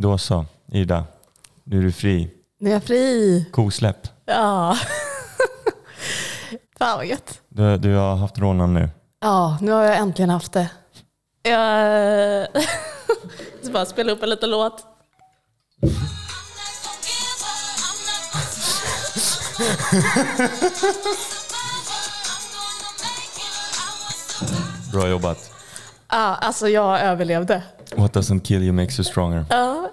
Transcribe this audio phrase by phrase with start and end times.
[0.00, 1.04] Då så, Ida.
[1.64, 2.30] Nu är du fri.
[2.60, 3.44] Nu är jag fri.
[3.52, 4.08] Kosläpp.
[4.26, 4.76] Ja.
[6.78, 7.40] Fan vad gött.
[7.48, 8.88] Du, du har haft rånan nu.
[9.20, 10.70] Ja, nu har jag äntligen haft det.
[11.42, 12.48] Jag
[13.62, 14.86] ska bara spela upp en liten låt.
[24.92, 25.50] Bra jobbat.
[26.08, 27.62] Ja, alltså jag överlevde.
[27.96, 29.44] What doesn't kill you makes you stronger.
[29.50, 29.89] Ja.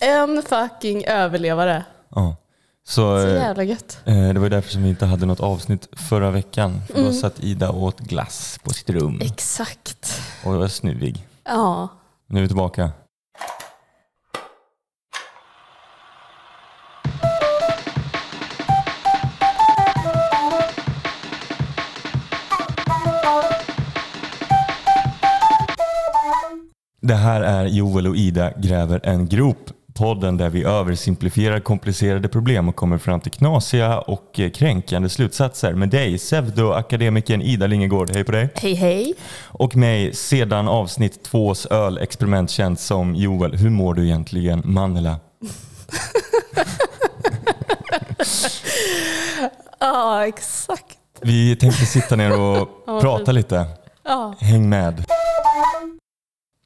[0.00, 1.84] En fucking överlevare.
[2.08, 2.36] Ja.
[2.84, 3.98] Så, Så eh, jävla gött.
[4.04, 6.80] eh, det var därför som vi inte hade något avsnitt förra veckan.
[6.88, 10.20] För då satt Ida och åt glass på sitt rum Exakt.
[10.44, 11.26] och var snuvig.
[11.44, 11.88] Ja.
[12.26, 12.90] Nu är vi tillbaka.
[27.00, 29.70] Det här är Joel och Ida gräver en grop.
[29.96, 35.74] Podden där vi översimplifierar komplicerade problem och kommer fram till knasiga och eh, kränkande slutsatser.
[35.74, 38.10] Med dig, pseudoakademikern Ida Lingegård.
[38.14, 38.48] Hej på dig!
[38.54, 39.14] Hej hej.
[39.44, 43.56] Och mig sedan avsnitt tvås ölexperiment känt som Joel.
[43.56, 45.16] Hur mår du egentligen, Manela?
[49.80, 50.98] Ja, exakt.
[51.22, 52.68] Vi tänkte sitta ner och
[53.00, 53.66] prata lite.
[54.38, 55.04] Häng med.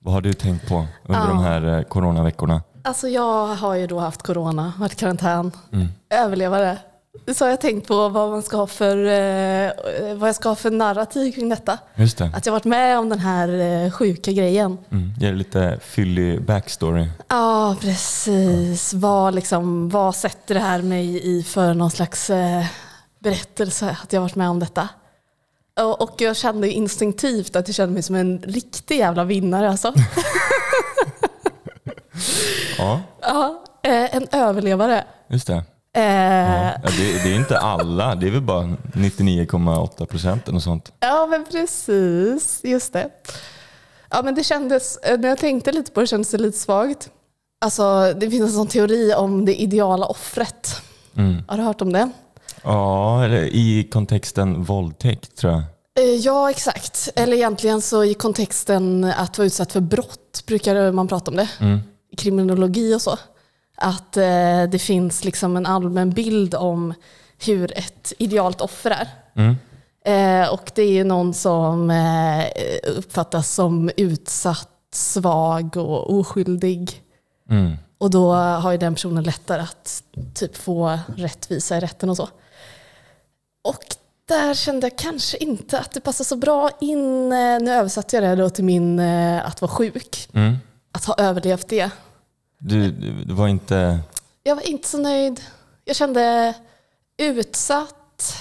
[0.05, 2.63] Vad har du tänkt på under de här eh, coronaveckorna?
[2.85, 5.89] Alltså jag har ju då haft corona, varit i karantän, Mm.
[6.11, 6.79] överlevare.
[7.35, 9.73] Så har jag tänkt på vad, man ska ha för, eh,
[10.17, 11.79] vad jag ska ha för narrativ kring detta.
[11.95, 12.31] Just det.
[12.35, 13.49] Att jag varit med om den här
[13.85, 14.79] eh, sjuka grejen.
[14.91, 15.13] Mm.
[15.21, 17.09] Ge lite fyllig backstory.
[17.29, 18.95] Ja, precis.
[18.95, 22.65] Vad, liksom, vad sätter det här mig i för någon slags eh,
[23.19, 24.89] berättelse att jag varit med om detta?
[25.81, 29.71] Och, och jag kände instinktivt att jag kände mig som en riktig jävla vinnare.
[29.71, 29.93] Alltså.
[32.81, 35.05] Ja, ja, eh, en överlevare.
[35.29, 35.63] just det.
[35.97, 36.73] Eh, Ja.
[36.83, 40.93] Ja, det, det är inte alla, det är väl bara 99,8 procent och sånt.
[41.01, 42.61] Ja, men precis.
[42.65, 43.09] Just det.
[44.11, 47.11] Ja, men det kändes, eh, när jag tänkte lite på det kändes det lite svagt.
[47.65, 50.83] Alltså, det finns en sån teori om det ideala offret.
[51.17, 51.43] Mm.
[51.49, 52.11] Har du hört om det?
[52.63, 55.63] Ja, eller i kontexten våldtäkt tror jag.
[56.01, 57.09] Eh, Ja, exakt.
[57.17, 61.49] Eller egentligen så i kontexten att vara utsatt för brott brukar man prata om det.
[61.61, 61.81] Mm.
[62.21, 63.19] Kriminologi och så.
[63.77, 66.95] Att eh, det finns liksom en allmän bild om
[67.45, 69.09] hur ett idealt offer är.
[69.35, 69.57] Mm.
[70.05, 72.45] Eh, och det är ju någon som eh,
[72.97, 77.03] uppfattas som utsatt, svag och oskyldig.
[77.51, 77.77] Mm.
[77.99, 80.03] Och då har ju den personen lättare att
[80.35, 82.29] typ få rättvisa i rätten och så.
[83.65, 83.85] Och
[84.29, 87.33] där kände jag kanske inte att det passade så bra in.
[87.33, 90.29] eh, Nu översatte jag det då till min eh, att vara sjuk.
[90.33, 90.57] Mm.
[90.93, 91.91] Att ha överlevt det.
[92.63, 92.91] Du,
[93.25, 94.01] du var inte...
[94.43, 95.41] Jag var inte så nöjd.
[95.85, 96.55] Jag kände
[97.19, 98.37] utsatt.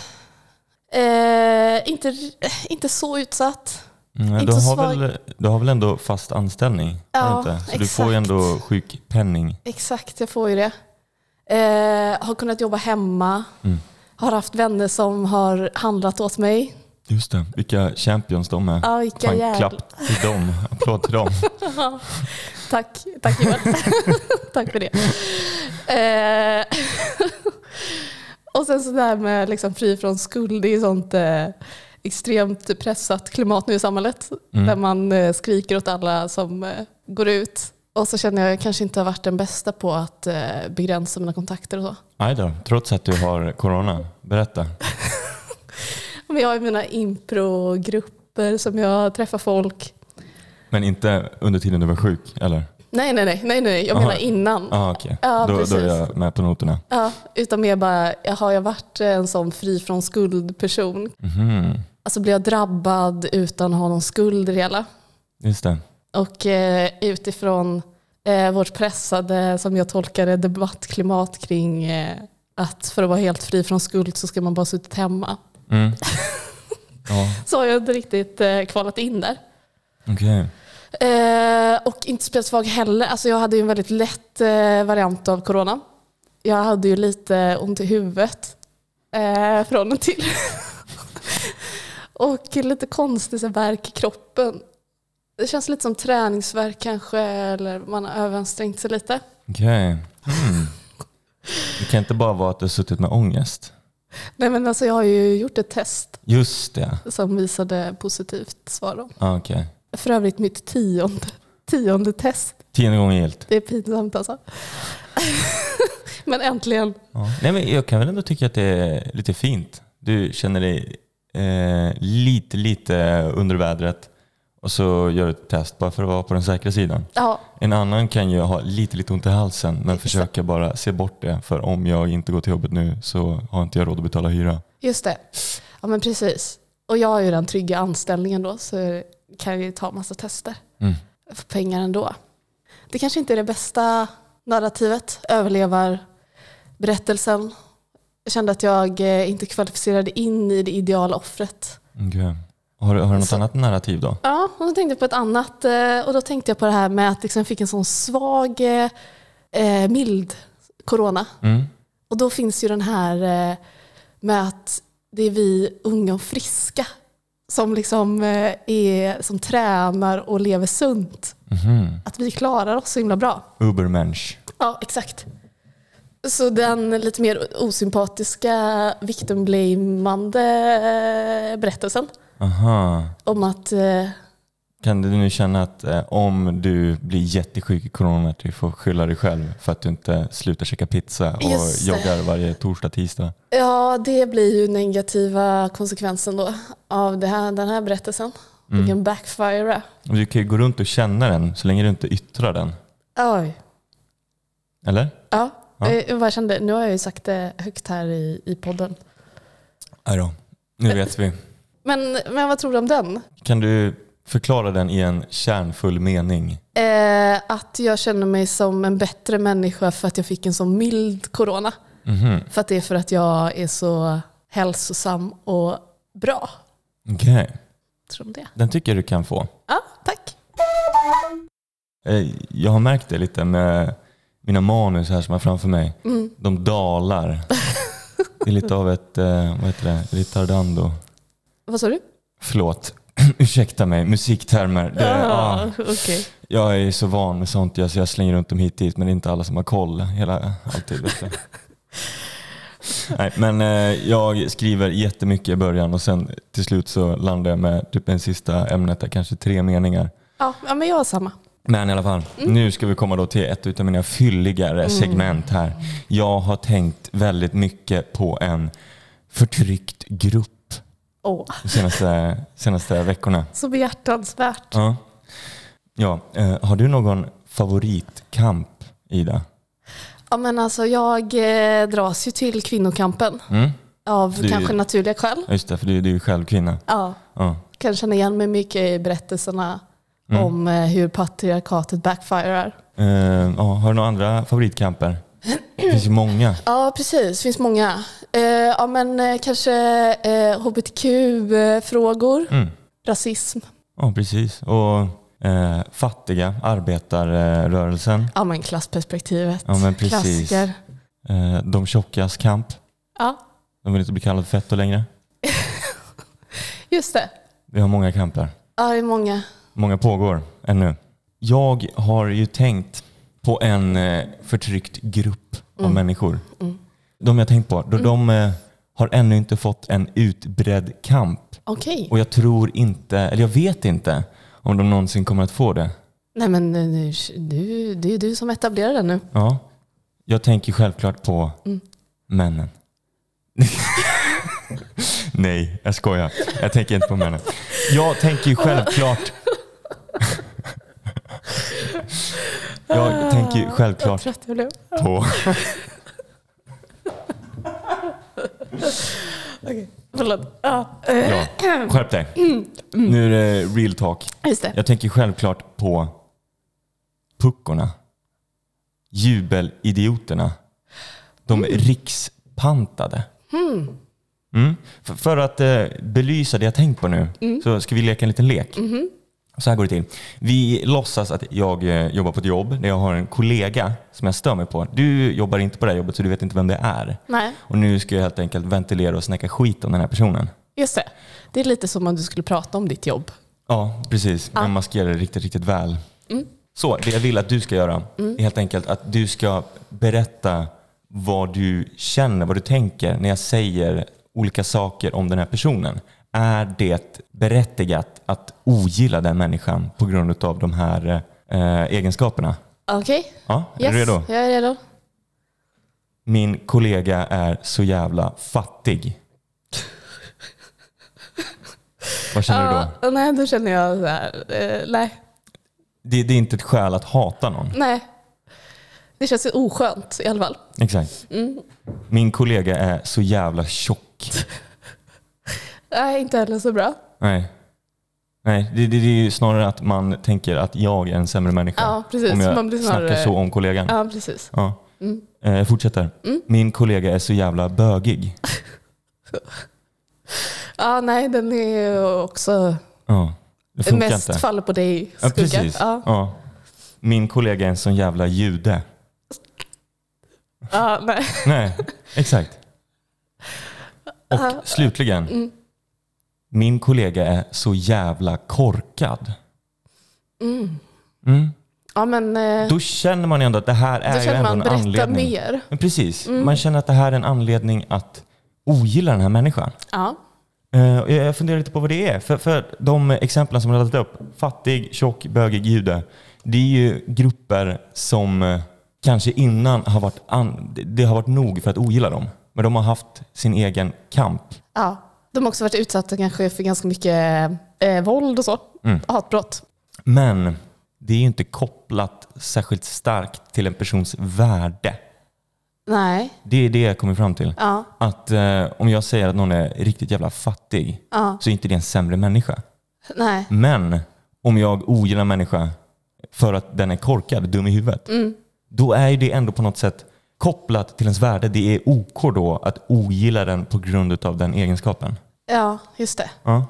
[0.91, 2.29] Eh, inte,
[2.69, 3.83] inte så utsatt.
[4.19, 4.95] Mm, Inte du, har svag.
[4.95, 6.95] väl, du har väl ändå fast anställning?
[7.11, 7.43] Ja?
[7.43, 8.31] Så du får ju exakt.
[8.31, 9.57] ändå sjukpenning.
[9.63, 10.71] Exakt, jag får ju det.
[11.55, 13.43] Eh, har kunnat jobba hemma.
[13.61, 13.77] Mm.
[14.15, 16.75] Har haft vänner som har handlat åt mig.
[17.11, 18.79] Just det, vilka champions de är.
[18.83, 20.53] Ja, vilka Fan, jävla- klapp till dem.
[20.71, 21.29] Applåd till dem.
[22.69, 23.59] Tack, tack Joel.
[24.53, 24.89] tack för det.
[25.87, 26.65] Eh,
[28.59, 31.45] och sen så där med liksom fri från skuld, det är sånt eh,
[32.03, 34.29] extremt pressat klimat nu i samhället.
[34.53, 34.65] Mm.
[34.67, 36.69] Där man eh, skriker åt alla som eh,
[37.07, 37.61] går ut.
[37.93, 40.35] Och så känner jag att jag kanske inte har varit den bästa på att eh,
[40.69, 41.95] begränsa mina kontakter och så.
[42.17, 44.05] Aj då, trots att du har corona.
[44.21, 44.65] Berätta.
[46.29, 49.93] Men jag har mina improgrupper som jag träffar folk.
[50.69, 52.63] Men inte under tiden du var sjuk, eller?
[52.91, 53.85] Nej, nej, nej, nej, nej.
[53.87, 54.07] jag Aha.
[54.07, 54.67] menar innan.
[54.73, 55.17] Ah, okej.
[55.21, 56.79] Ja, då, då är jag med på noterna.
[56.89, 61.11] Ja, utan mer bara, jag har jag varit en sån fri från skuld-person?
[61.17, 61.79] Mhm.
[62.03, 64.85] Alltså blir jag drabbad utan att ha någon skuld i det hela?
[65.43, 65.77] Just det.
[66.17, 67.81] Och eh, utifrån
[68.27, 72.17] eh, vårt pressade, som jag tolkar det, debattklimat kring eh,
[72.55, 75.37] att för att vara helt fri från skuld så ska man bara suttit hemma.
[75.71, 75.91] Mm.
[77.09, 79.37] Ja, Så har jag inte riktigt eh, kvalat in där.
[80.07, 80.45] okej.
[80.99, 83.05] Eh, och inte speciellt svag heller.
[83.07, 85.79] Alltså jag hade ju en väldigt lätt eh, variant av corona.
[86.43, 88.57] Jag hade ju lite ont i huvudet
[89.15, 90.23] eh, från och till.
[92.13, 94.61] och lite konstig värk i kroppen.
[95.37, 99.19] Det känns lite som träningsvärk kanske, eller man har överansträngt sig lite.
[99.47, 99.85] Okej.
[99.85, 100.65] Mm.
[101.79, 103.73] Det kan inte bara vara att du har suttit med ångest.
[104.35, 106.97] Nej men alltså jag har ju gjort ett test Just det.
[107.09, 108.95] som visade positivt svar.
[108.95, 109.09] Då.
[109.17, 109.65] Ah, okej.
[109.97, 111.25] För övrigt mitt tionde
[111.69, 112.55] tionde test.
[112.71, 113.45] Tionde gången gillt.
[113.49, 114.37] Det är pinsamt alltså.
[116.25, 116.93] Men äntligen.
[117.11, 117.27] Ja.
[117.43, 119.81] Nej, men jag kan väl ändå tycka att det är lite fint.
[119.99, 120.95] Du känner dig
[121.33, 124.09] eh, lite, lite under vädret
[124.61, 127.05] och så gör du ett test bara för att vara på den säkra sidan.
[127.13, 130.01] Ja, En annan kan ju ha lite, lite ont i halsen men Exakt.
[130.01, 131.41] försöka bara se bort det.
[131.41, 134.29] För om jag inte går till jobbet nu så har inte jag råd att betala
[134.29, 134.61] hyra.
[134.79, 135.17] just det.
[135.81, 136.59] Ja men precis.
[136.87, 139.01] Och jag har ju den trygga anställningen då så
[139.39, 140.55] kan jag ju ta massa tester.
[140.81, 140.93] Mm.
[141.33, 142.13] För pengar ändå.
[142.91, 144.07] Det kanske inte är det bästa
[144.45, 145.19] narrativet.
[145.29, 145.97] Överlevar
[146.77, 147.51] berättelsen.
[148.23, 151.79] Jag kände att jag eh, inte kvalificerade in i det ideala offret.
[152.07, 152.35] Okej.
[152.79, 154.17] Har, du- har du något Så- annat narrativ då?
[154.23, 155.65] Ja, och då tänkte jag på ett annat.
[155.65, 157.85] eh, Och då tänkte jag på det här med att liksom jag fick en sån
[157.85, 158.89] svag, eh,
[159.51, 160.33] eh, mild
[160.85, 161.25] corona.
[161.41, 161.63] Mm.
[162.09, 163.57] Och då finns ju den här eh,
[164.19, 164.81] med att
[165.11, 166.87] det är vi unga och friska
[167.51, 171.35] som, liksom, eh, är, som tränar och lever sunt.
[171.45, 171.87] Mhm.
[172.05, 173.43] Att vi klarar oss så himla bra.
[173.59, 174.37] Ubermensch.
[174.57, 175.25] Ja, exakt.
[176.27, 180.41] Så den lite mer osympatiska victim-blamande
[181.53, 182.07] eh, berättelsen
[182.39, 183.03] Aha.
[183.23, 184.09] om att eh,
[184.83, 188.71] Kan du nu känna att eh, om du blir jättesjuk i corona att du får
[188.71, 192.89] skylla dig själv för att du inte slutar käka pizza och Just joggar varje torsdag,
[192.89, 193.33] tisdag?
[193.49, 196.53] Ja, det blir ju negativa konsekvensen då
[196.87, 198.31] av här, den här berättelsen.
[198.71, 198.81] Mm.
[198.81, 199.81] Det kan backfire.
[200.09, 202.71] Och Du kan ju gå runt och känna den så länge du inte yttrar den.
[203.17, 203.57] Oj.
[204.85, 205.07] Eller?
[205.29, 205.49] Ja,
[205.79, 205.87] Ja.
[205.89, 208.95] Eh, jag bara kände, nu har jag ju sagt det högt här i, i podden.
[210.03, 210.31] Då.
[210.77, 211.31] Nu vet vi.
[211.89, 213.21] Men, men vad tror du om den?
[213.43, 213.95] Kan du
[214.27, 216.51] förklara den i en kärnfull mening?
[216.73, 220.65] Eh, att jag känner mig som en bättre människa för att jag fick en så
[220.65, 221.71] mild corona.
[222.03, 222.39] Mhm.
[222.49, 224.19] För att det är för att jag är så
[224.51, 225.77] hälsosam och
[226.21, 226.49] bra.
[227.13, 227.51] Okej.
[228.11, 228.47] Tror det?
[228.53, 229.47] Den tycker jag du kan få.
[229.67, 230.35] Ja, tack.
[232.05, 233.93] Eh, Jag har märkt det lite med
[234.41, 235.93] mina manus här som har framför mig.
[236.05, 236.29] Mm.
[236.37, 237.39] De dalar.
[238.45, 240.91] Det är lite av ett, eh, vad heter det, retardando.
[241.69, 241.99] Vad sa du?
[242.41, 242.93] Förlåt,
[243.37, 244.91] ursäkta mig, musiktermer.
[244.97, 246.25] Det, ah, Ah, okej.
[246.47, 249.07] jag är så van med sånt, jag, så jag slänger runt dem hit dit men
[249.07, 251.07] det är inte alla som har koll hela, alltid.
[253.17, 257.59] Nej, men eh, jag skriver jättemycket i början och sen till slut så landar jag
[257.59, 260.09] med typ en sista ämnet, där, kanske tre meningar.
[260.37, 261.31] Ja, ja, men jag har samma.
[261.67, 265.49] Men i alla fall, nu ska vi komma då till ett av mina fylligare segment
[265.49, 265.73] här.
[266.07, 268.69] Jag har tänkt väldigt mycket på en
[269.31, 270.47] förtryckt grupp
[271.23, 273.45] Åh, de senaste, senaste veckorna.
[273.53, 274.63] så behjärtansvärt.
[274.75, 274.95] Ja.
[275.95, 278.67] Ja, eh, har du någon favoritkamp,
[279.09, 279.41] Ida?
[280.29, 281.21] Ja, men alltså, jag
[281.81, 283.69] eh, dras ju till kvinnokampen Mm?
[284.05, 285.43] av Du- kanske naturliga skäl.
[285.49, 286.77] Just det, för du, du är ju själv kvinna.
[286.85, 287.55] Ja, Ja.
[287.77, 289.79] kan känna igen mig mycket i berättelserna
[290.31, 290.43] Mm.
[290.43, 292.75] om eh, hur patriarkatet backfirar.
[292.97, 293.05] Eh,
[293.57, 295.17] ja, har du några andra favoritkamper?
[295.75, 296.55] Det finns ju många.
[296.65, 297.37] Ja, precis.
[297.39, 298.03] Det finns många.
[298.31, 299.73] Eh, ja, men eh, kanske
[300.23, 302.67] eh, hbtq-frågor, Mm.
[303.07, 303.59] rasism.
[304.01, 304.61] Ja, precis.
[304.61, 304.99] Och
[305.49, 308.27] eh, fattiga, arbetarrörelsen.
[308.35, 309.63] Ja, men klassperspektivet.
[309.67, 310.11] Ja, men precis.
[310.49, 310.73] Klassiker.
[311.29, 312.67] Eh, de tjockas kamp.
[313.19, 313.37] Ja,
[313.83, 315.03] De vill inte bli kallade fetto längre.
[316.89, 317.29] just det.
[317.71, 318.47] Vi har många kamper.
[318.77, 319.41] Ja, det är många.
[319.73, 320.95] Många pågår ännu.
[321.39, 323.03] Jag har ju tänkt
[323.41, 326.39] på en eh, förtryckt grupp av människor.
[327.19, 328.51] De jag tänkt på, då de eh,
[328.95, 331.39] har ännu inte fått en utbredd kamp.
[331.63, 332.07] Okej.
[332.11, 334.23] Och jag tror inte, eller jag vet inte
[334.61, 335.89] om de någonsin kommer att få det.
[336.35, 339.19] Nej, men eh, nu, du, det är du som etablerar den nu.
[339.31, 339.57] Ja.
[340.25, 341.79] Jag tänker självklart på Mm.
[342.27, 342.69] männen.
[345.33, 346.31] Nej, jag skojar.
[346.61, 347.39] Jag tänker inte på männen.
[347.93, 349.19] Jag tänker ju självklart...
[352.89, 354.23] jag tänker Vad självklart
[355.01, 355.25] på...
[359.61, 360.59] Okej, förlåt.
[360.61, 361.01] Ja.
[361.07, 361.45] Ja,
[361.89, 362.27] skärp dig.
[362.93, 364.25] Nu är det real talk.
[364.45, 364.73] Just det.
[364.75, 366.07] Jag tänker självklart på
[367.37, 367.89] puckorna.
[369.09, 370.51] Jubelidioterna.
[371.43, 373.23] De rikspantade.
[374.53, 374.75] Mm.
[375.01, 377.27] För, för att eh, belysa det jag tänkt på nu
[377.63, 378.77] så ska vi leka en liten lek.
[379.59, 380.03] Så här går det till.
[380.39, 384.25] Vi låtsas att jag eh, jobbar på ett jobb där jag har en kollega som
[384.25, 384.87] jag stör mig på.
[384.93, 387.17] Du jobbar inte på det här jobbet så du vet inte vem det är.
[387.27, 390.49] Nej, Och nu ska jag helt enkelt ventilera och snacka skit om den här personen.
[390.75, 391.03] just det.
[391.51, 393.31] Det är lite som om du skulle prata om ditt jobb.
[393.67, 394.51] Ja, precis.
[394.53, 395.97] Jag maskerar det riktigt, riktigt väl.
[396.77, 400.67] Så det jag vill att du ska göra är helt enkelt att du ska berätta
[401.07, 405.99] vad du känner, vad du tänker när jag säger olika saker om den här personen.
[406.31, 412.55] Är det berättigat att ogilla den människan på grund av de här eh, egenskaperna.
[412.91, 414.23] Okej, Ja, är yes, du redo?
[414.27, 414.75] jag är redo.
[416.23, 419.19] Min kollega är så jävla fattig.
[422.35, 422.87] Vad känner du då?
[423.01, 425.21] Ja, nej, då känner jag så här, eh, nej,
[426.03, 427.69] Det, det är inte ett skäl att hata någon.
[427.75, 427.99] nej.
[429.17, 430.57] Det känns oskönt i alla fall.
[430.77, 431.27] Exakt.
[431.29, 431.59] Mm.
[432.09, 434.31] Min kollega är så jävla tjock.
[435.91, 436.93] Nej, inte heller så bra.
[437.19, 437.47] Nej.
[438.43, 441.51] Nej, det, det, det är ju snarare att man tänker att jag är en sämre
[441.51, 441.81] människa.
[441.81, 442.31] Ja, precis.
[442.33, 443.87] Om jag Man blir snarare- snackar så om kollegan.
[443.89, 444.49] Ja, precis.
[444.53, 444.73] Ja.
[445.01, 445.21] Mm.
[445.43, 446.09] Eh, Jag fortsätter.
[446.47, 448.35] Min kollega är så jävla bögig.
[450.77, 453.33] Ja, nej, den är ju också Ja.
[453.73, 454.39] Det mest inte.
[454.39, 455.77] faller på dig Ja, precis.
[455.79, 456.01] Ja.
[456.05, 456.33] Ja.
[456.99, 458.81] Min kollega är en sån jävla jude.
[460.71, 461.25] Ja, nej.
[461.45, 461.77] Nej,
[462.15, 462.51] exakt.
[464.05, 464.61] Och Ja.
[464.63, 465.27] slutligen.
[465.27, 465.51] Mm.
[466.49, 469.31] Min kollega är så jävla korkad.
[470.41, 470.79] Mm.
[471.27, 471.49] Mm.
[471.95, 475.29] Ja, men eh, Då känner man ändå att det här är ju ändå en anledning.
[475.31, 475.59] mer.
[475.69, 476.45] Men precis, Mm.
[476.45, 478.23] man känner att det här är en anledning att
[478.65, 479.71] ogilla den här människan.
[479.91, 480.15] Ja.
[480.73, 482.19] Eh, Jag funderar lite på vad det är.
[482.19, 486.03] För, för de exemplen som jag radat upp, fattig, tjock, bögig, jude.
[486.43, 488.59] Det är ju grupper som eh,
[489.03, 492.25] kanske innan har varit, an, det har varit nog för att ogilla dem.
[492.53, 494.41] Men de har haft sin egen kamp.
[494.75, 494.97] ja.
[495.31, 498.57] De har också varit utsatta kanske för ganska mycket eh, våld och så.
[498.83, 498.99] Mm.
[499.07, 499.63] Hatbrott.
[500.03, 500.55] Men
[500.99, 504.95] det är ju inte kopplat särskilt starkt till en persons värde.
[505.87, 506.29] Nej.
[506.43, 507.53] Det är det jag kommer fram till.
[507.57, 507.83] Ja.
[507.97, 511.37] Att eh, om jag säger att någon är riktigt jävla fattig Ja.
[511.41, 512.61] så är inte det en sämre människa.
[513.15, 513.45] Nej.
[513.49, 513.99] Men
[514.43, 515.69] om jag ogillar en människa
[516.31, 518.35] för att den är korkad, dum i huvudet, Mm.
[518.69, 520.05] då är ju det ändå på något sätt
[520.39, 521.47] kopplat till ens värde.
[521.49, 525.15] Det är OK då att ogilla den på grund av den egenskapen.
[525.51, 526.29] Ja, just det.
[526.43, 526.65] Ja.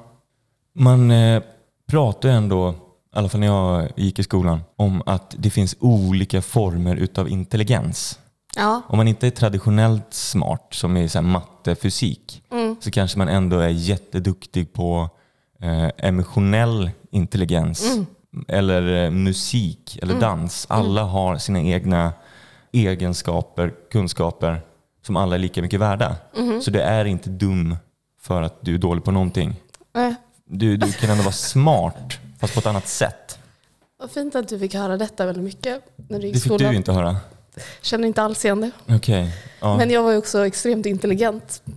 [0.74, 1.42] Man eh,
[1.90, 2.74] pratar ju ändå, i
[3.18, 8.18] alla fall när jag gick i skolan, om att det finns olika former utav intelligens.
[8.56, 8.82] Ja.
[8.88, 12.76] Om man inte är traditionellt smart, som i så här matte, fysik, Mm.
[12.80, 15.08] så kanske man ändå är jätteduktig på
[15.62, 17.92] eh, emotionell intelligens.
[17.94, 18.06] Mm.
[18.48, 20.66] Eller eh, musik eller dans.
[20.68, 22.12] Alla har sina egna
[22.72, 24.60] egenskaper, kunskaper
[25.06, 26.16] som alla är lika mycket värda.
[26.34, 26.60] Mm-hmm.
[26.60, 27.76] Så det är inte dum
[28.20, 29.60] för att du är dålig på någonting.
[29.94, 30.14] Nej.
[30.44, 33.38] Du, du kan ändå vara smart, fast på ett annat sätt.
[33.98, 36.70] Vad fint att du fick höra detta väldigt mycket när du gick Det fick skolan.
[36.70, 37.16] du inte höra.
[37.80, 38.94] Känner inte alls igen det.
[38.96, 39.36] Okej.
[39.60, 39.76] Ja.
[39.76, 41.62] Men jag var ju också extremt intelligent.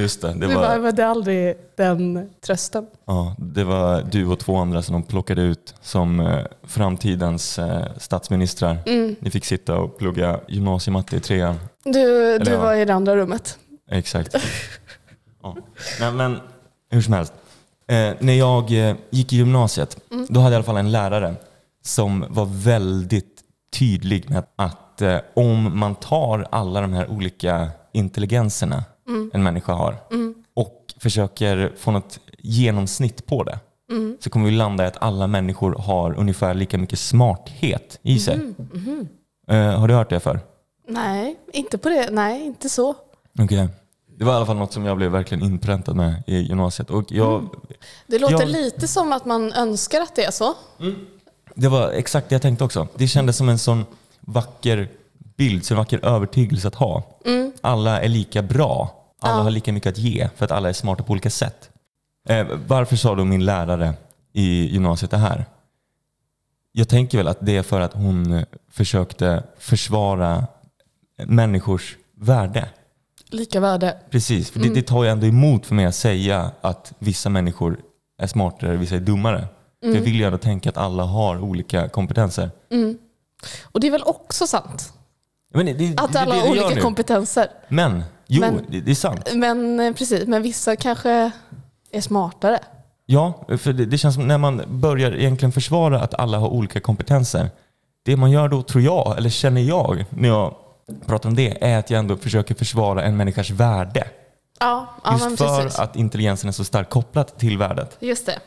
[0.00, 0.34] just det.
[0.34, 2.86] Det var, men det är aldrig den trösten.
[3.06, 7.84] ja, det var du och två andra som de plockade ut som eh, framtidens eh,
[7.96, 8.78] statsministrar.
[8.86, 9.16] Mm.
[9.20, 11.56] Ni fick sitta och plugga gymnasiematte i trean.
[11.84, 12.60] Du, du ja.
[12.60, 13.58] var i det andra rummet.
[13.90, 14.36] Exakt.
[15.42, 15.56] Ja.
[16.00, 16.40] Men, men
[16.90, 17.32] hur som helst.
[17.88, 19.96] Eh, när jag eh, gick i gymnasiet,
[20.28, 21.34] då hade jag i alla fall en lärare
[21.84, 23.40] som var väldigt
[23.78, 28.84] tydlig med att eh, om man tar alla de här olika intelligenserna
[29.32, 29.96] en människa har
[30.54, 33.58] och försöker få något genomsnitt på det
[34.20, 38.40] så kommer vi landa i att alla människor har ungefär lika mycket smarthet i sig.
[39.48, 40.40] Eh, har du hört det för?
[40.88, 42.08] Nej, inte på det.
[42.10, 42.94] Nej, inte så.
[43.38, 43.68] Okej.
[44.18, 46.90] Det var i alla fall något som jag blev verkligen inpräntad med i gymnasiet.
[46.90, 47.48] Och jag,
[48.06, 50.54] Det låter Jag- lite som att man önskar att det är så.
[51.54, 52.88] Det var exakt det jag tänkte också.
[52.96, 53.84] Det kändes som en sån
[54.20, 54.88] vacker
[55.36, 57.02] bild, så en vacker övertygelse att ha.
[57.60, 59.02] Alla är lika bra.
[59.20, 59.42] Alla Ja.
[59.42, 61.70] har lika mycket att ge för att alla är smarta på olika sätt.
[62.28, 63.94] Eh, varför sa då min lärare
[64.32, 65.44] i gymnasiet det här?
[66.72, 70.46] Jag tänker väl att det är för att hon eh, försökte försvara
[71.26, 72.68] människors värde.
[73.30, 73.96] Lika värde.
[74.10, 77.76] Precis, för det, det tar ju ändå emot för mig att säga att vissa människor
[78.18, 79.46] är smartare, vissa är dummare.
[79.82, 82.50] För jag vill ju ändå tänka att alla har olika kompetenser.
[83.62, 84.92] Och det är väl också sant.
[85.56, 87.48] Men det, det, Att alla det, har olika kompetenser.
[87.68, 89.28] Men, jo, Men- det, är sant.
[89.34, 91.30] Men eh, precis, men vissa kanske
[91.90, 92.58] är smartare.
[93.06, 97.50] Ja, för det, känns som när man börjar egentligen försvara att alla har olika kompetenser.
[98.04, 100.54] Det man gör då, tror jag, eller känner jag, när jag
[101.06, 104.04] pratar om det, är att jag ändå försöker försvara en människas värde.
[104.60, 105.78] Ja, ja Just för precis.
[105.78, 107.96] att intelligensen är så starkt kopplat till värdet.
[108.00, 108.38] Just det.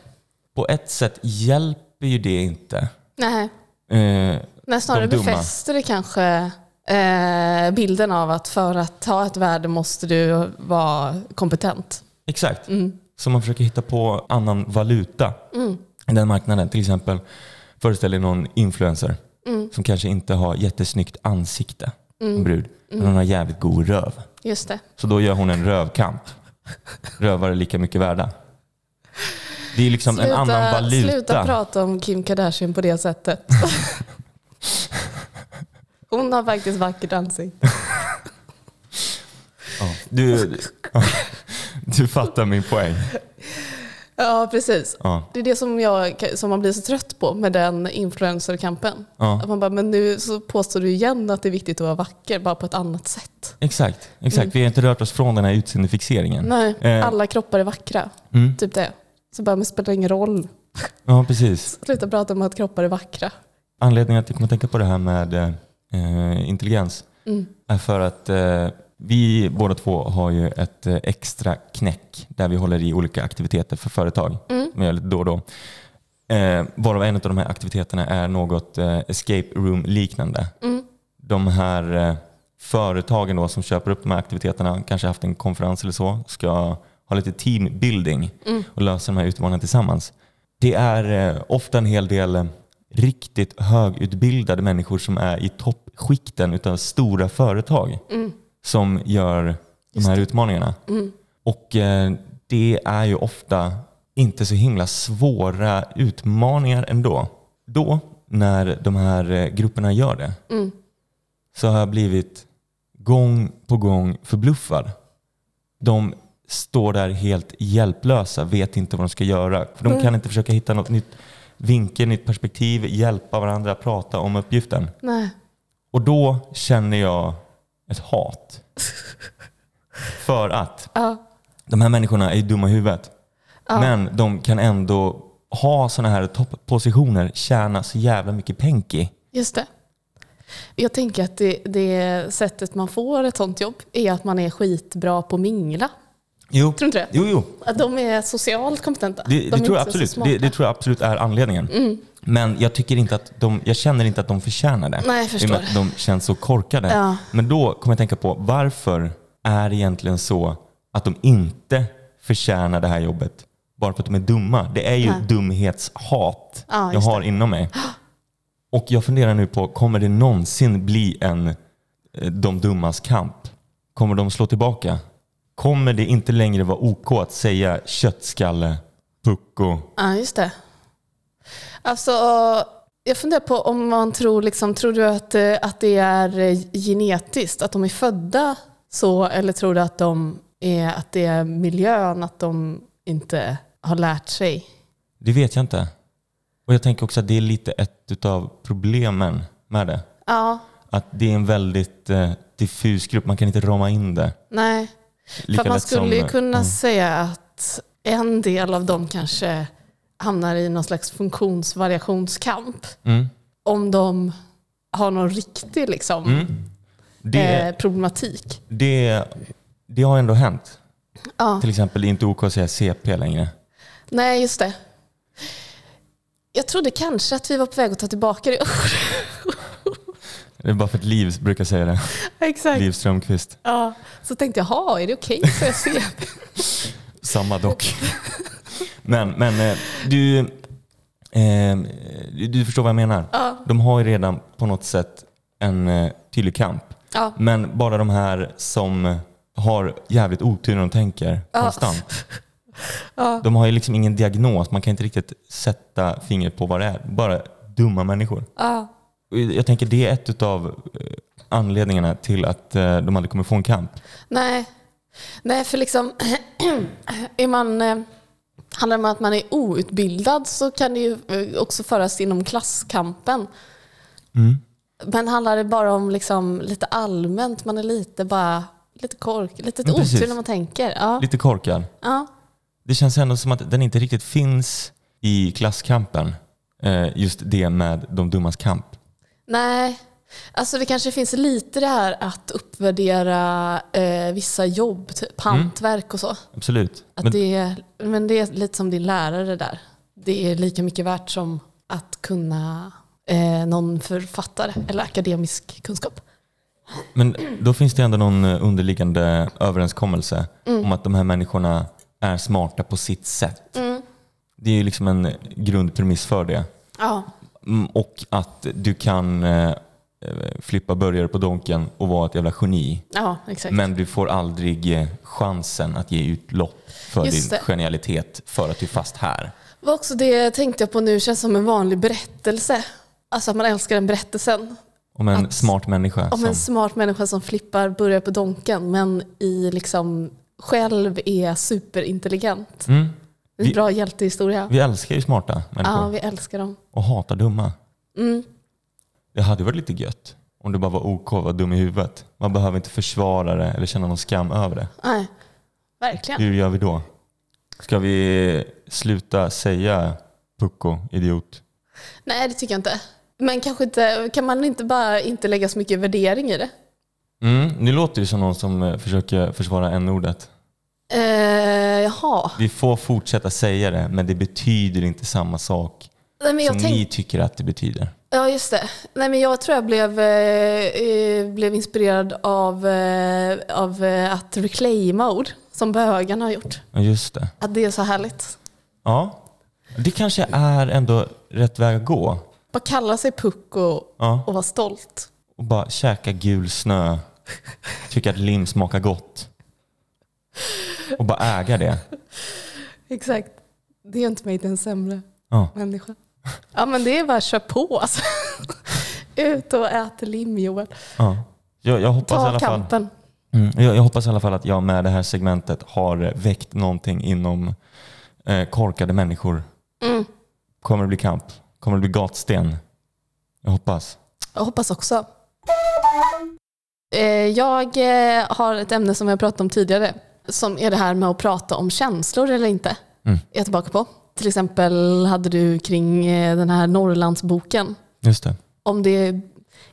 [0.56, 2.88] På ett sätt hjälper ju det inte.
[3.18, 3.48] Nej,
[3.90, 4.36] Eh,
[4.66, 6.50] Nej snarare De befäster det kanske
[6.90, 12.02] eh, bilden av att för att ha ett värde måste du vara kompetent.
[12.26, 12.68] exakt.
[12.68, 12.92] Mm.
[13.20, 15.32] Så man försöker hitta på annan valuta
[16.06, 16.68] i den marknaden.
[16.68, 17.18] Till exempel
[17.82, 19.16] föreställ dig någon influencer
[19.46, 19.70] Mm.
[19.74, 24.12] som kanske inte har jättesnyggt ansikte, en brud, men hon har jävligt god röv.
[24.42, 24.78] Just det.
[24.96, 26.22] Så då gör hon en rövkamp.
[27.18, 28.30] Rövar är lika mycket värda.
[29.76, 31.10] Det är liksom en annan valuta.
[31.12, 33.40] Sluta prata om Kim Kardashian på det sättet.
[36.10, 37.68] Hon har faktiskt vackert ansikte.
[39.80, 40.56] Ja, du,
[41.84, 42.94] du fattar min poäng.
[44.16, 44.96] Ja, precis.
[45.02, 45.30] Ja.
[45.34, 49.06] Det är det som, jag, som man blir så trött på med den influencerkampen.
[49.16, 49.40] Ja.
[49.42, 51.94] Att man bara, men nu så påstår du igen att det är viktigt att vara
[51.94, 53.54] vacker, bara på ett annat sätt.
[53.60, 54.54] Exakt, exakt.
[54.54, 56.44] vi har inte rört oss från den här utseendefixeringen.
[56.44, 57.06] Nej, Eh.
[57.06, 58.10] alla kroppar är vackra.
[58.34, 58.56] Mm.
[58.56, 58.90] Typ det.
[59.36, 60.48] Så bara, men spelar ingen roll.
[61.04, 61.78] Ja, precis.
[61.84, 63.30] Sluta prata om att kroppar är vackra.
[63.80, 65.54] Anledningen att jag kommer tänka på det här med
[65.94, 67.46] eh, intelligens Mm.
[67.68, 72.56] är för att eh, vi båda två har ju ett eh, extra knäck där vi
[72.56, 74.36] håller i olika aktiviteter för företag.
[74.48, 74.70] Mm.
[74.74, 75.40] Vi gör lite då och då.
[76.34, 80.46] Eh, varav en av de här aktiviteterna är något eh, escape room-liknande.
[80.62, 80.82] Mm.
[81.16, 82.14] De här eh,
[82.60, 86.76] företagen då som köper upp de här aktiviteterna, kanske haft en konferens eller så, ska
[87.08, 88.64] ha lite teambuilding Mm.
[88.74, 90.12] och lösa de här utmaningarna tillsammans.
[90.60, 92.44] Det är eh, ofta en hel del eh,
[92.94, 98.32] riktigt högutbildade människor som är i toppskikten utav stora företag Mm.
[98.64, 99.54] som gör
[99.94, 100.74] de här utmaningarna.
[100.88, 101.12] Mm.
[101.44, 102.12] Och eh,
[102.46, 103.72] det är ju ofta
[104.14, 107.28] inte så himla svåra utmaningar ändå.
[107.66, 110.70] Då, när de här eh, grupperna gör det, Mm.
[111.56, 112.46] så har jag blivit
[112.98, 114.90] gång på gång förbluffad.
[115.80, 116.14] De
[116.48, 119.66] står där helt hjälplösa, vet inte vad de ska göra.
[119.76, 120.02] För de Mm.
[120.04, 121.16] kan inte försöka hitta något nytt
[121.60, 124.90] vinkel, nytt perspektiv, hjälpa varandra, prata om uppgiften.
[125.02, 125.30] Nej.
[125.92, 127.34] Och då känner jag
[127.90, 128.60] ett hat.
[130.20, 131.16] För att Ja.
[131.66, 133.10] de här människorna är dumma i huvudet.
[133.68, 133.80] Ja.
[133.80, 135.26] Men de kan ändå
[135.62, 139.10] ha sådana här topppositioner, tjäna så jävla mycket penki.
[139.32, 139.66] Just det.
[140.76, 144.50] Jag tänker att det, det sättet man får ett sånt jobb är att man är
[144.50, 145.88] skitbra på mingla.
[146.50, 147.06] Jo, Tror du inte det?
[147.12, 147.44] jo, jo.
[147.66, 149.22] Att de är socialt kompetenta.
[149.26, 150.14] Det, de det, tror jag absolut.
[150.24, 151.68] Det, det tror jag absolut är anledningen.
[151.68, 151.98] Mm.
[152.20, 155.02] Men jag, tycker inte att de, jag känner inte att de förtjänar det.
[155.06, 155.68] Nej, jag I och med förstår.
[155.68, 156.88] att de känns så korkade.
[156.88, 157.16] Ja.
[157.30, 159.10] Men då kommer jag tänka på varför
[159.44, 160.56] är det egentligen så
[160.92, 161.84] att de inte
[162.22, 163.32] förtjänar det här jobbet
[163.80, 164.70] bara för att de är dumma?
[164.74, 165.22] Det är ju Nej.
[165.28, 167.68] dumhetshat Ja, jag har inom mig.
[168.72, 171.48] Och jag funderar nu på, kommer det någonsin bli en
[172.18, 173.34] eh, de dummas kamp?
[173.94, 174.98] Kommer de slå tillbaka?
[175.60, 178.76] Kommer det inte längre vara OK att säga köttskalle,
[179.24, 179.78] pucko?
[179.96, 180.52] Ja, just det.
[181.82, 182.10] Alltså,
[183.04, 186.58] jag funderar på om man tror, liksom, tror du att, eh, att det är eh,
[186.72, 188.56] genetiskt, att de är födda
[188.92, 193.96] så, eller tror du att, de är, att det är miljön, att de inte har
[193.96, 194.66] lärt sig?
[195.18, 195.88] Det vet jag inte.
[196.66, 200.00] Och jag tänker också att det är lite ett av problemen med det.
[200.26, 200.58] Ja,
[200.90, 204.32] Att det är en väldigt eh, diffus grupp, man kan inte rama in det.
[204.50, 204.88] nej.
[205.30, 206.64] För Lika man skulle ju som, kunna mm.
[206.64, 209.66] säga att en del av dem kanske
[210.16, 212.86] hamnar i någon slags funktionsvariationskamp.
[213.04, 213.28] Mm.
[213.62, 214.32] Om de
[214.92, 216.70] har någon riktig liksom, Mm.
[217.22, 218.62] Det, eh, problematik.
[218.68, 219.24] det,
[219.86, 220.78] det har ändå hänt.
[221.36, 221.60] Ja.
[221.60, 223.48] Till exempel det är inte OK att säga CP längre.
[224.08, 224.72] Nej, just det.
[226.52, 228.58] Jag trodde kanske att vi var på väg att ta tillbaka det.
[230.62, 232.00] Det är bara för att Liv brukar säga det.
[232.38, 232.80] Exakt.
[232.80, 233.58] Liv Strömqvist.
[233.62, 233.92] Ja.
[234.22, 235.72] Så tänkte jag, "Ha, är det okej att säga
[236.04, 236.26] CP?
[237.22, 237.94] Samma dock.
[239.02, 241.76] men men eh, du, eh,
[242.32, 243.24] du, du förstår vad jag menar.
[243.32, 243.56] Ja.
[243.66, 245.24] De har ju redan på något sätt
[245.60, 246.84] en eh, tydlig kamp.
[247.14, 247.32] Ja.
[247.38, 249.16] Men bara de här som
[249.56, 251.62] har jävligt otur när de tänker Ja.
[251.62, 252.04] konstant.
[253.14, 253.40] Ja.
[253.44, 256.86] De har ju liksom ingen diagnos, man kan inte riktigt sätta fingret på vad det
[256.86, 257.00] är.
[257.10, 257.40] Bara
[257.76, 258.44] dumma människor.
[258.58, 258.88] Ja.
[259.30, 260.82] Jag tänker det är ett av
[261.48, 263.90] anledningarna till att eh, de aldrig kommer få en kamp.
[264.28, 264.64] Nej.
[265.42, 266.12] Nej, för liksom
[267.36, 267.98] är man, eh,
[268.74, 272.44] handlar det om att man är outbildad så kan det ju eh, också föras inom
[272.44, 273.46] klasskampen.
[274.34, 274.56] Mm.
[275.04, 278.64] Men handlar det bara om liksom lite allmänt, man är lite bara
[278.94, 280.94] lite kork, lite otur när man tänker.
[280.96, 281.18] Ja.
[281.20, 281.82] Lite korkad.
[282.00, 282.26] Ja.
[282.84, 286.34] Det känns ändå som att den inte riktigt finns i klasskampen.
[286.82, 288.86] Eh, Just det med de dummas kamp.
[289.50, 289.98] Nej,
[290.52, 296.20] alltså det kanske finns lite det här att uppvärdera eh, vissa jobb, typ hantverk och
[296.20, 296.36] så.
[296.56, 297.04] Absolut.
[297.14, 299.80] Att Men, det är, men det är lite som din lärare där.
[300.14, 302.92] Det är lika mycket värt som att kunna
[303.28, 306.20] eh, någon författare eller akademisk kunskap.
[307.14, 311.86] men då finns det ändå någon eh, underliggande överenskommelse om att de här människorna
[312.20, 313.62] är smarta på sitt sätt.
[314.56, 316.64] Det är ju liksom en grundpremiss för det.
[316.98, 317.22] Ja, Mm,
[317.92, 319.72] Och att du kan eh,
[320.58, 323.02] flippa burgare på Donken och vara ett jävla geni.
[323.14, 323.36] Ja.
[323.70, 327.64] Men du får aldrig eh, chansen att ge utlopp för Just din det.
[327.64, 329.50] genialitet för att du är fast här.
[329.80, 332.84] Var också det tänkte jag på nu, känns som en vanlig berättelse.
[333.28, 334.76] Alltså att man älskar den berättelsen.
[335.14, 336.24] Om en Att- smart människa.
[336.30, 341.54] Om som, en smart människa som flippar börjar på Donken men i liksom själv är
[341.54, 342.88] superintelligent.
[342.88, 343.08] mm,
[343.64, 344.68] Vi- bra hjältehistoria.
[344.70, 346.76] vi älskar ju smarta människor Ja, vi älskar dem.
[346.90, 347.72] och hatar dumma.
[348.18, 348.42] Mm.
[349.34, 352.24] Det hade varit lite gött om du bara var OK och var dum i huvudet.
[352.36, 354.88] Man behöver inte försvara det eller känna någon skam över det.
[355.04, 355.26] Nej,
[356.00, 356.40] verkligen.
[356.42, 357.02] Hur gör vi då?
[357.80, 360.12] Ska vi sluta säga
[360.60, 361.62] pucko, idiot?
[362.24, 363.00] Nej, det tycker jag inte.
[363.38, 366.68] Men kanske inte, kan man inte bara inte lägga så mycket värdering i det?
[367.42, 370.50] Mm, nu låter det som någon som eh, försöker försvara n-ordet.
[371.10, 371.20] Eh,
[372.02, 372.50] jaha.
[372.58, 376.10] Vi får fortsätta säga det, men det betyder inte samma sak
[376.44, 378.08] Nej, som tänk, ni tycker att det betyder.
[378.30, 378.88] Ja, just det.
[379.14, 384.56] Nej, men jag tror jag blev, eh, eh, blev inspirerad av, eh, av eh, att
[384.56, 386.80] reclaima ord som bögarna har gjort.
[386.92, 387.48] Ja, just det.
[387.58, 388.58] Att det är så härligt.
[389.04, 389.40] Ja,
[389.96, 392.38] det kanske är ändå rätt väg att gå.
[392.72, 395.28] Bara kalla sig pucko Ja, och vara stolt.
[395.58, 397.18] och bara käka gul snö,
[398.10, 399.48] tycka att lim smakar gott.
[401.18, 401.98] Och bara äga det.
[403.08, 403.48] Exakt.
[404.04, 405.68] Det gör inte mig till en sämre Ja.
[405.74, 406.14] människa.
[406.72, 408.20] Ja, men det är bara att köra på alltså.
[409.36, 410.86] Ut och ät lim Joel.
[411.18, 411.36] Ja.
[411.80, 413.08] Jag, jag, hoppas i Ta alla fall, kampen.
[413.52, 416.74] mm, jag, jag hoppas i alla fall att jag med det här segmentet har väckt
[416.74, 417.74] någonting inom
[418.46, 419.62] eh, korkade människor.
[420.02, 420.24] Mm.
[420.82, 421.44] Kommer det bli kamp?
[421.80, 422.76] Kommer det bli gatsten?
[423.60, 424.18] Jag hoppas.
[424.54, 425.26] Jag hoppas också.
[427.14, 430.14] Eh, Jag eh, har ett ämne som jag pratat om tidigare.
[430.50, 432.96] Som är det här med att prata om känslor eller inte.
[433.26, 433.38] Mm.
[433.52, 434.06] Är jag tillbaka på.
[434.34, 437.94] Till exempel hade du kring eh, den här Norrlandsboken.
[438.20, 438.54] Just det.
[438.82, 439.40] Om det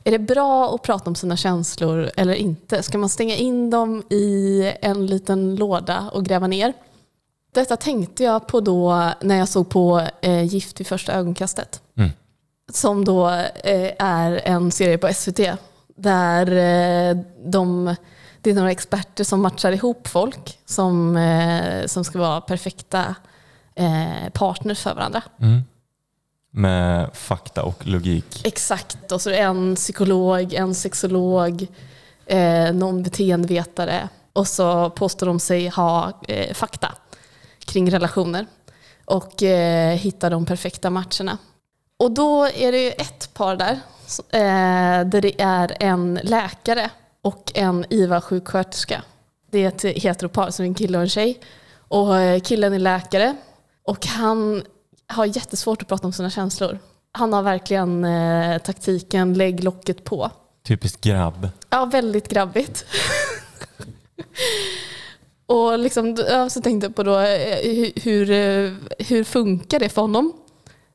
[0.04, 2.82] är det bra att prata om sina känslor eller inte?
[2.82, 6.72] Ska man stänga in dem i en liten låda och gräva ner?
[7.54, 11.82] Detta tänkte jag på då när jag såg på eh, Gift vid första ögonkastet.
[11.96, 12.10] Mm.
[12.72, 13.28] Som då
[13.64, 15.40] eh, är en serie på SVT
[15.96, 17.96] där eh, de,
[18.42, 23.14] det är några experter som matchar ihop folk som, eh, som ska vara perfekta
[23.74, 25.22] eh, partners för varandra.
[25.40, 25.62] Mm.
[26.50, 28.46] Med fakta och logik.
[28.46, 31.66] Exakt, och så är det en psykolog, en sexolog,
[32.26, 36.94] eh, någon beteendevetare och så påstår de sig ha eh, fakta
[37.58, 38.46] kring relationer
[39.04, 41.38] och eh, hittar de perfekta matcherna.
[41.98, 43.80] Och då är det ett par där
[44.30, 46.90] eh, där det är en läkare
[47.22, 49.02] och en IVA-sjuksköterska.
[49.50, 51.40] Det är ett heteropar, är en kille och en tjej.
[51.88, 53.36] Och eh, killen är läkare
[53.82, 54.62] och han
[55.06, 56.78] har jättesvårt att prata om sina känslor.
[57.12, 60.30] Han har verkligen eh, taktiken lägg locket på.
[60.66, 61.48] Typiskt grabb.
[61.70, 62.84] Ja, väldigt grabbigt.
[65.46, 66.16] och liksom,
[66.50, 70.32] så tänkte jag på då, eh, hur, hur, eh, hur funkar det för honom?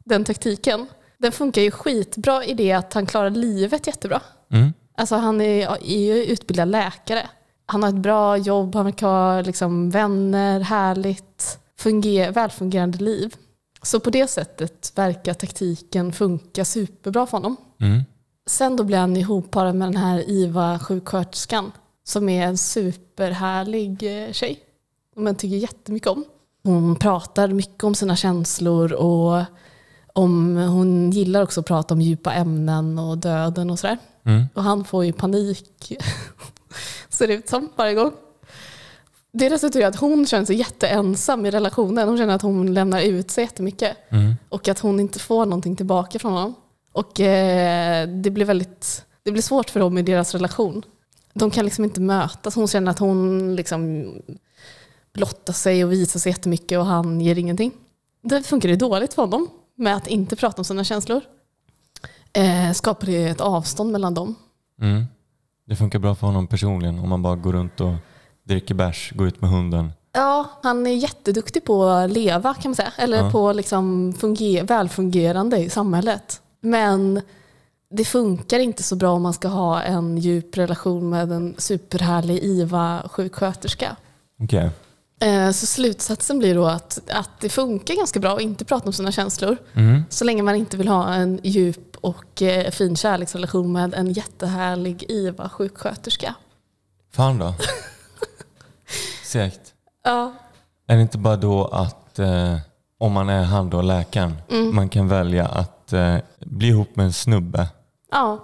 [0.05, 0.87] Den taktiken.
[1.17, 4.21] Den funkar ju skitbra i det att han klarar livet jättebra.
[4.51, 4.73] Mm.
[4.95, 7.29] Alltså han är, är ju utbildad läkare.
[7.65, 13.35] Han har ett bra jobb, han verkar ha liksom vänner, härligt, funger, välfungerande liv.
[13.81, 17.55] Så på det sättet verkar taktiken funka superbra för honom.
[17.81, 18.01] Mm.
[18.45, 21.71] Sen då blir han ihopparad med den här IVA-sjuksköterskan
[22.03, 24.59] som är en superhärlig eh, tjej.
[25.13, 26.25] Som jag tycker jättemycket om.
[26.63, 29.43] Hon pratar mycket om sina känslor och
[30.13, 33.97] om, hon gillar också att prata om djupa ämnen och döden och sådär.
[34.25, 34.45] Mm.
[34.53, 35.93] Och han får ju panik,
[37.09, 38.11] ser det ut som, varje gång.
[39.31, 42.07] Det resulterar i att hon känner sig jätteensam i relationen.
[42.07, 43.97] Hon känner att hon lämnar ut sig jättemycket.
[44.09, 44.33] Mm.
[44.49, 46.55] Och att hon inte får någonting tillbaka från honom.
[46.91, 50.83] Och eh, det blir väldigt det blir svårt för dem i deras relation.
[51.33, 52.55] De kan liksom inte mötas.
[52.55, 54.11] Hon känner att hon liksom
[55.13, 57.71] blottar sig och visar sig jättemycket och han ger ingenting.
[58.21, 61.21] Det funkar det dåligt för honom med att inte prata om sina känslor.
[62.33, 64.35] Eh, skapar det ett avstånd mellan dem.
[64.81, 65.05] Mm.
[65.67, 67.93] Det funkar bra för honom personligen om man bara går runt och
[68.43, 69.91] dricker bärs, går ut med hunden.
[70.13, 72.93] Ja, han är jätteduktig på att leva kan man säga.
[72.97, 73.31] Eller Ja.
[73.31, 76.41] på liksom funger- välfungerande i samhället.
[76.61, 77.21] Men
[77.89, 82.39] det funkar inte så bra om man ska ha en djup relation med en superhärlig
[82.43, 83.95] IVA-sjuksköterska.
[84.39, 84.69] Okej.
[85.23, 88.93] Eh, Så slutsatsen blir då att, att det funkar ganska bra att inte prata om
[88.93, 89.57] sina känslor.
[89.73, 90.03] Mm.
[90.09, 95.03] Så länge man inte vill ha en djup och eh, fin kärleksrelation med en jättehärlig
[95.09, 96.35] IVA-sjuksköterska.
[97.13, 97.53] Fan då.
[99.25, 99.73] Segt.
[100.03, 100.33] Ja,
[100.87, 102.57] Är det inte bara då att eh,
[102.97, 104.75] om man är han då, läkaren, Mm.
[104.75, 107.67] man kan välja att eh, bli ihop med en snubbe,
[108.11, 108.39] ja,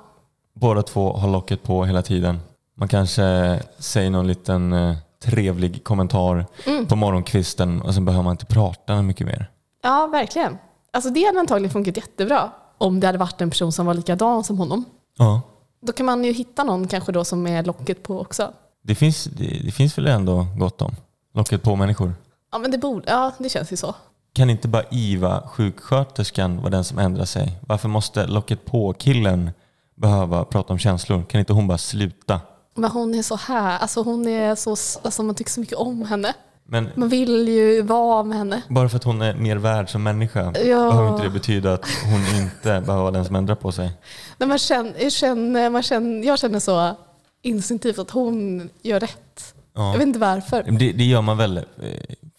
[0.54, 2.40] Båda två har locket på hela tiden.
[2.78, 6.86] Man kanske säger någon liten eh, trevlig kommentar Mm.
[6.86, 9.52] på morgonkvisten och sen behöver man inte prata mycket mer.
[9.84, 10.58] Ja, verkligen.
[10.94, 14.44] Alltså det hade antagligen funkat jättebra om det hade varit en person som var likadan
[14.44, 14.86] som honom.
[15.18, 15.42] Ja.
[15.82, 18.52] Då kan man ju hitta någon kanske då som är locket på också.
[18.84, 20.96] Det finns, det, det finns väl ändå gott om
[21.34, 22.14] locket på människor.
[22.52, 23.96] Ja, men det borde, ja, det känns ju så.
[24.34, 27.60] Kan inte bara Iva, sjuksköterskan, vara den som ändrar sig?
[27.68, 29.52] Varför måste locket på-killen
[29.96, 31.24] behöva prata om känslor?
[31.24, 32.42] Kan inte hon bara sluta?
[32.82, 34.70] Men hon är så här, alltså hon är så,
[35.06, 36.34] alltså man tycker så mycket om henne.
[36.72, 38.62] Men Man vill ju vara med henne.
[38.70, 40.90] bara för att hon är mer värd som människa Ja.
[40.90, 43.92] behöver inte det betyda att hon inte behöver vara den som ändrar på sig.
[44.38, 46.96] Nej, man känner, jag, känner, man känner, jag känner så
[47.42, 49.54] instinktivt att hon gör rätt.
[49.76, 49.92] Ja.
[49.92, 50.64] Jag vet inte varför.
[50.64, 51.64] Det, det gör man väl eh,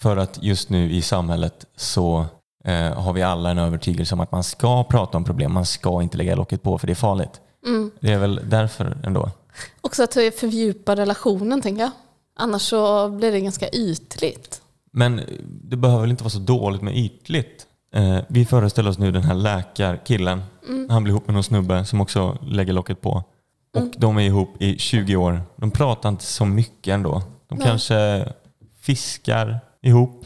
[0.01, 2.25] för att just nu i samhället så
[2.65, 5.53] eh, har vi alla en övertygelse om att man ska prata om problem.
[5.53, 7.41] Man ska inte lägga locket på för det är farligt.
[7.67, 7.91] Mm.
[8.01, 9.31] Det är väl därför ändå.
[9.81, 11.91] Också att fördjupa relationen tänker jag.
[12.37, 14.63] Annars så blir det ganska ytligt.
[14.93, 17.67] Men det behöver väl inte vara så dåligt med ytligt.
[17.95, 20.43] Eh, vi föreställer oss nu den här läkarkillen.
[20.89, 23.23] Han blir ihop med någon snubbe som också lägger locket på.
[23.77, 25.43] Och de är ihop i 20 år.
[25.57, 27.23] De pratar inte så mycket ändå.
[27.49, 27.67] De Nej.
[27.67, 28.29] kanske
[28.81, 30.25] fiskar ihop,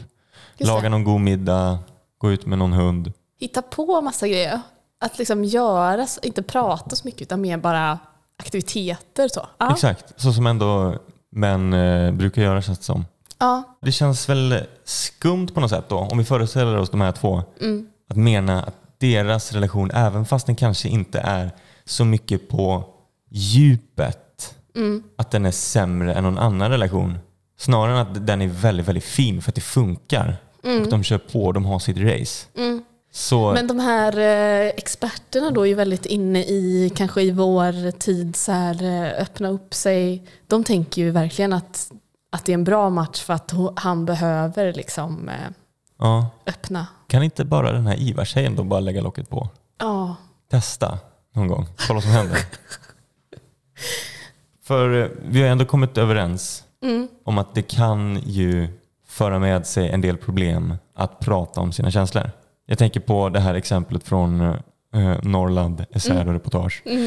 [0.57, 0.89] Just lagar det.
[0.89, 1.79] någon god middag,
[2.17, 3.13] går ut med någon hund.
[3.39, 4.61] Hitta på massa grejer.
[4.99, 7.99] Att liksom göra, inte prata så mycket utan mer bara
[8.43, 9.27] aktiviteter.
[9.27, 9.47] Så.
[9.57, 9.71] Ja.
[9.73, 10.95] Exakt, så som ändå
[11.31, 13.05] män eh, brukar göra känns det som.
[13.39, 13.63] Ja.
[13.81, 17.43] Det känns väl skumt på något sätt då, om vi föreställer oss de här två,
[17.61, 17.87] Mm.
[18.09, 21.51] att mena att deras relation, även fast den kanske inte är
[21.85, 22.83] så mycket på
[23.29, 25.03] djupet, Mm.
[25.17, 27.17] att den är sämre än någon annan relation.
[27.57, 30.37] Snarare än att den är väldigt, väldigt fin för att det funkar.
[30.83, 32.45] Och de kör på, de har sitt race.
[33.15, 37.91] Så Men de här eh, experterna då är ju väldigt inne i, kanske i vår
[37.91, 40.27] tid, så här, eh, öppna upp sig.
[40.47, 41.91] De tänker ju verkligen att,
[42.31, 45.35] att det är en bra match för att han behöver liksom eh,
[45.99, 46.87] ja, öppna.
[47.07, 49.49] kan inte bara den här Ivar-tjejen då bara lägga locket på?
[49.79, 50.15] Ja,
[50.51, 50.99] Testa
[51.35, 52.39] någon gång, kolla vad som händer.
[54.63, 57.07] För vi har ändå kommit överens mm.
[57.23, 58.67] om att det kan ju
[59.07, 62.31] föra med sig en del problem att prata om sina känslor.
[62.65, 66.83] Jag tänker på det här exemplet från eh, Norrland, essäer och reportage.
[66.85, 67.05] Mm.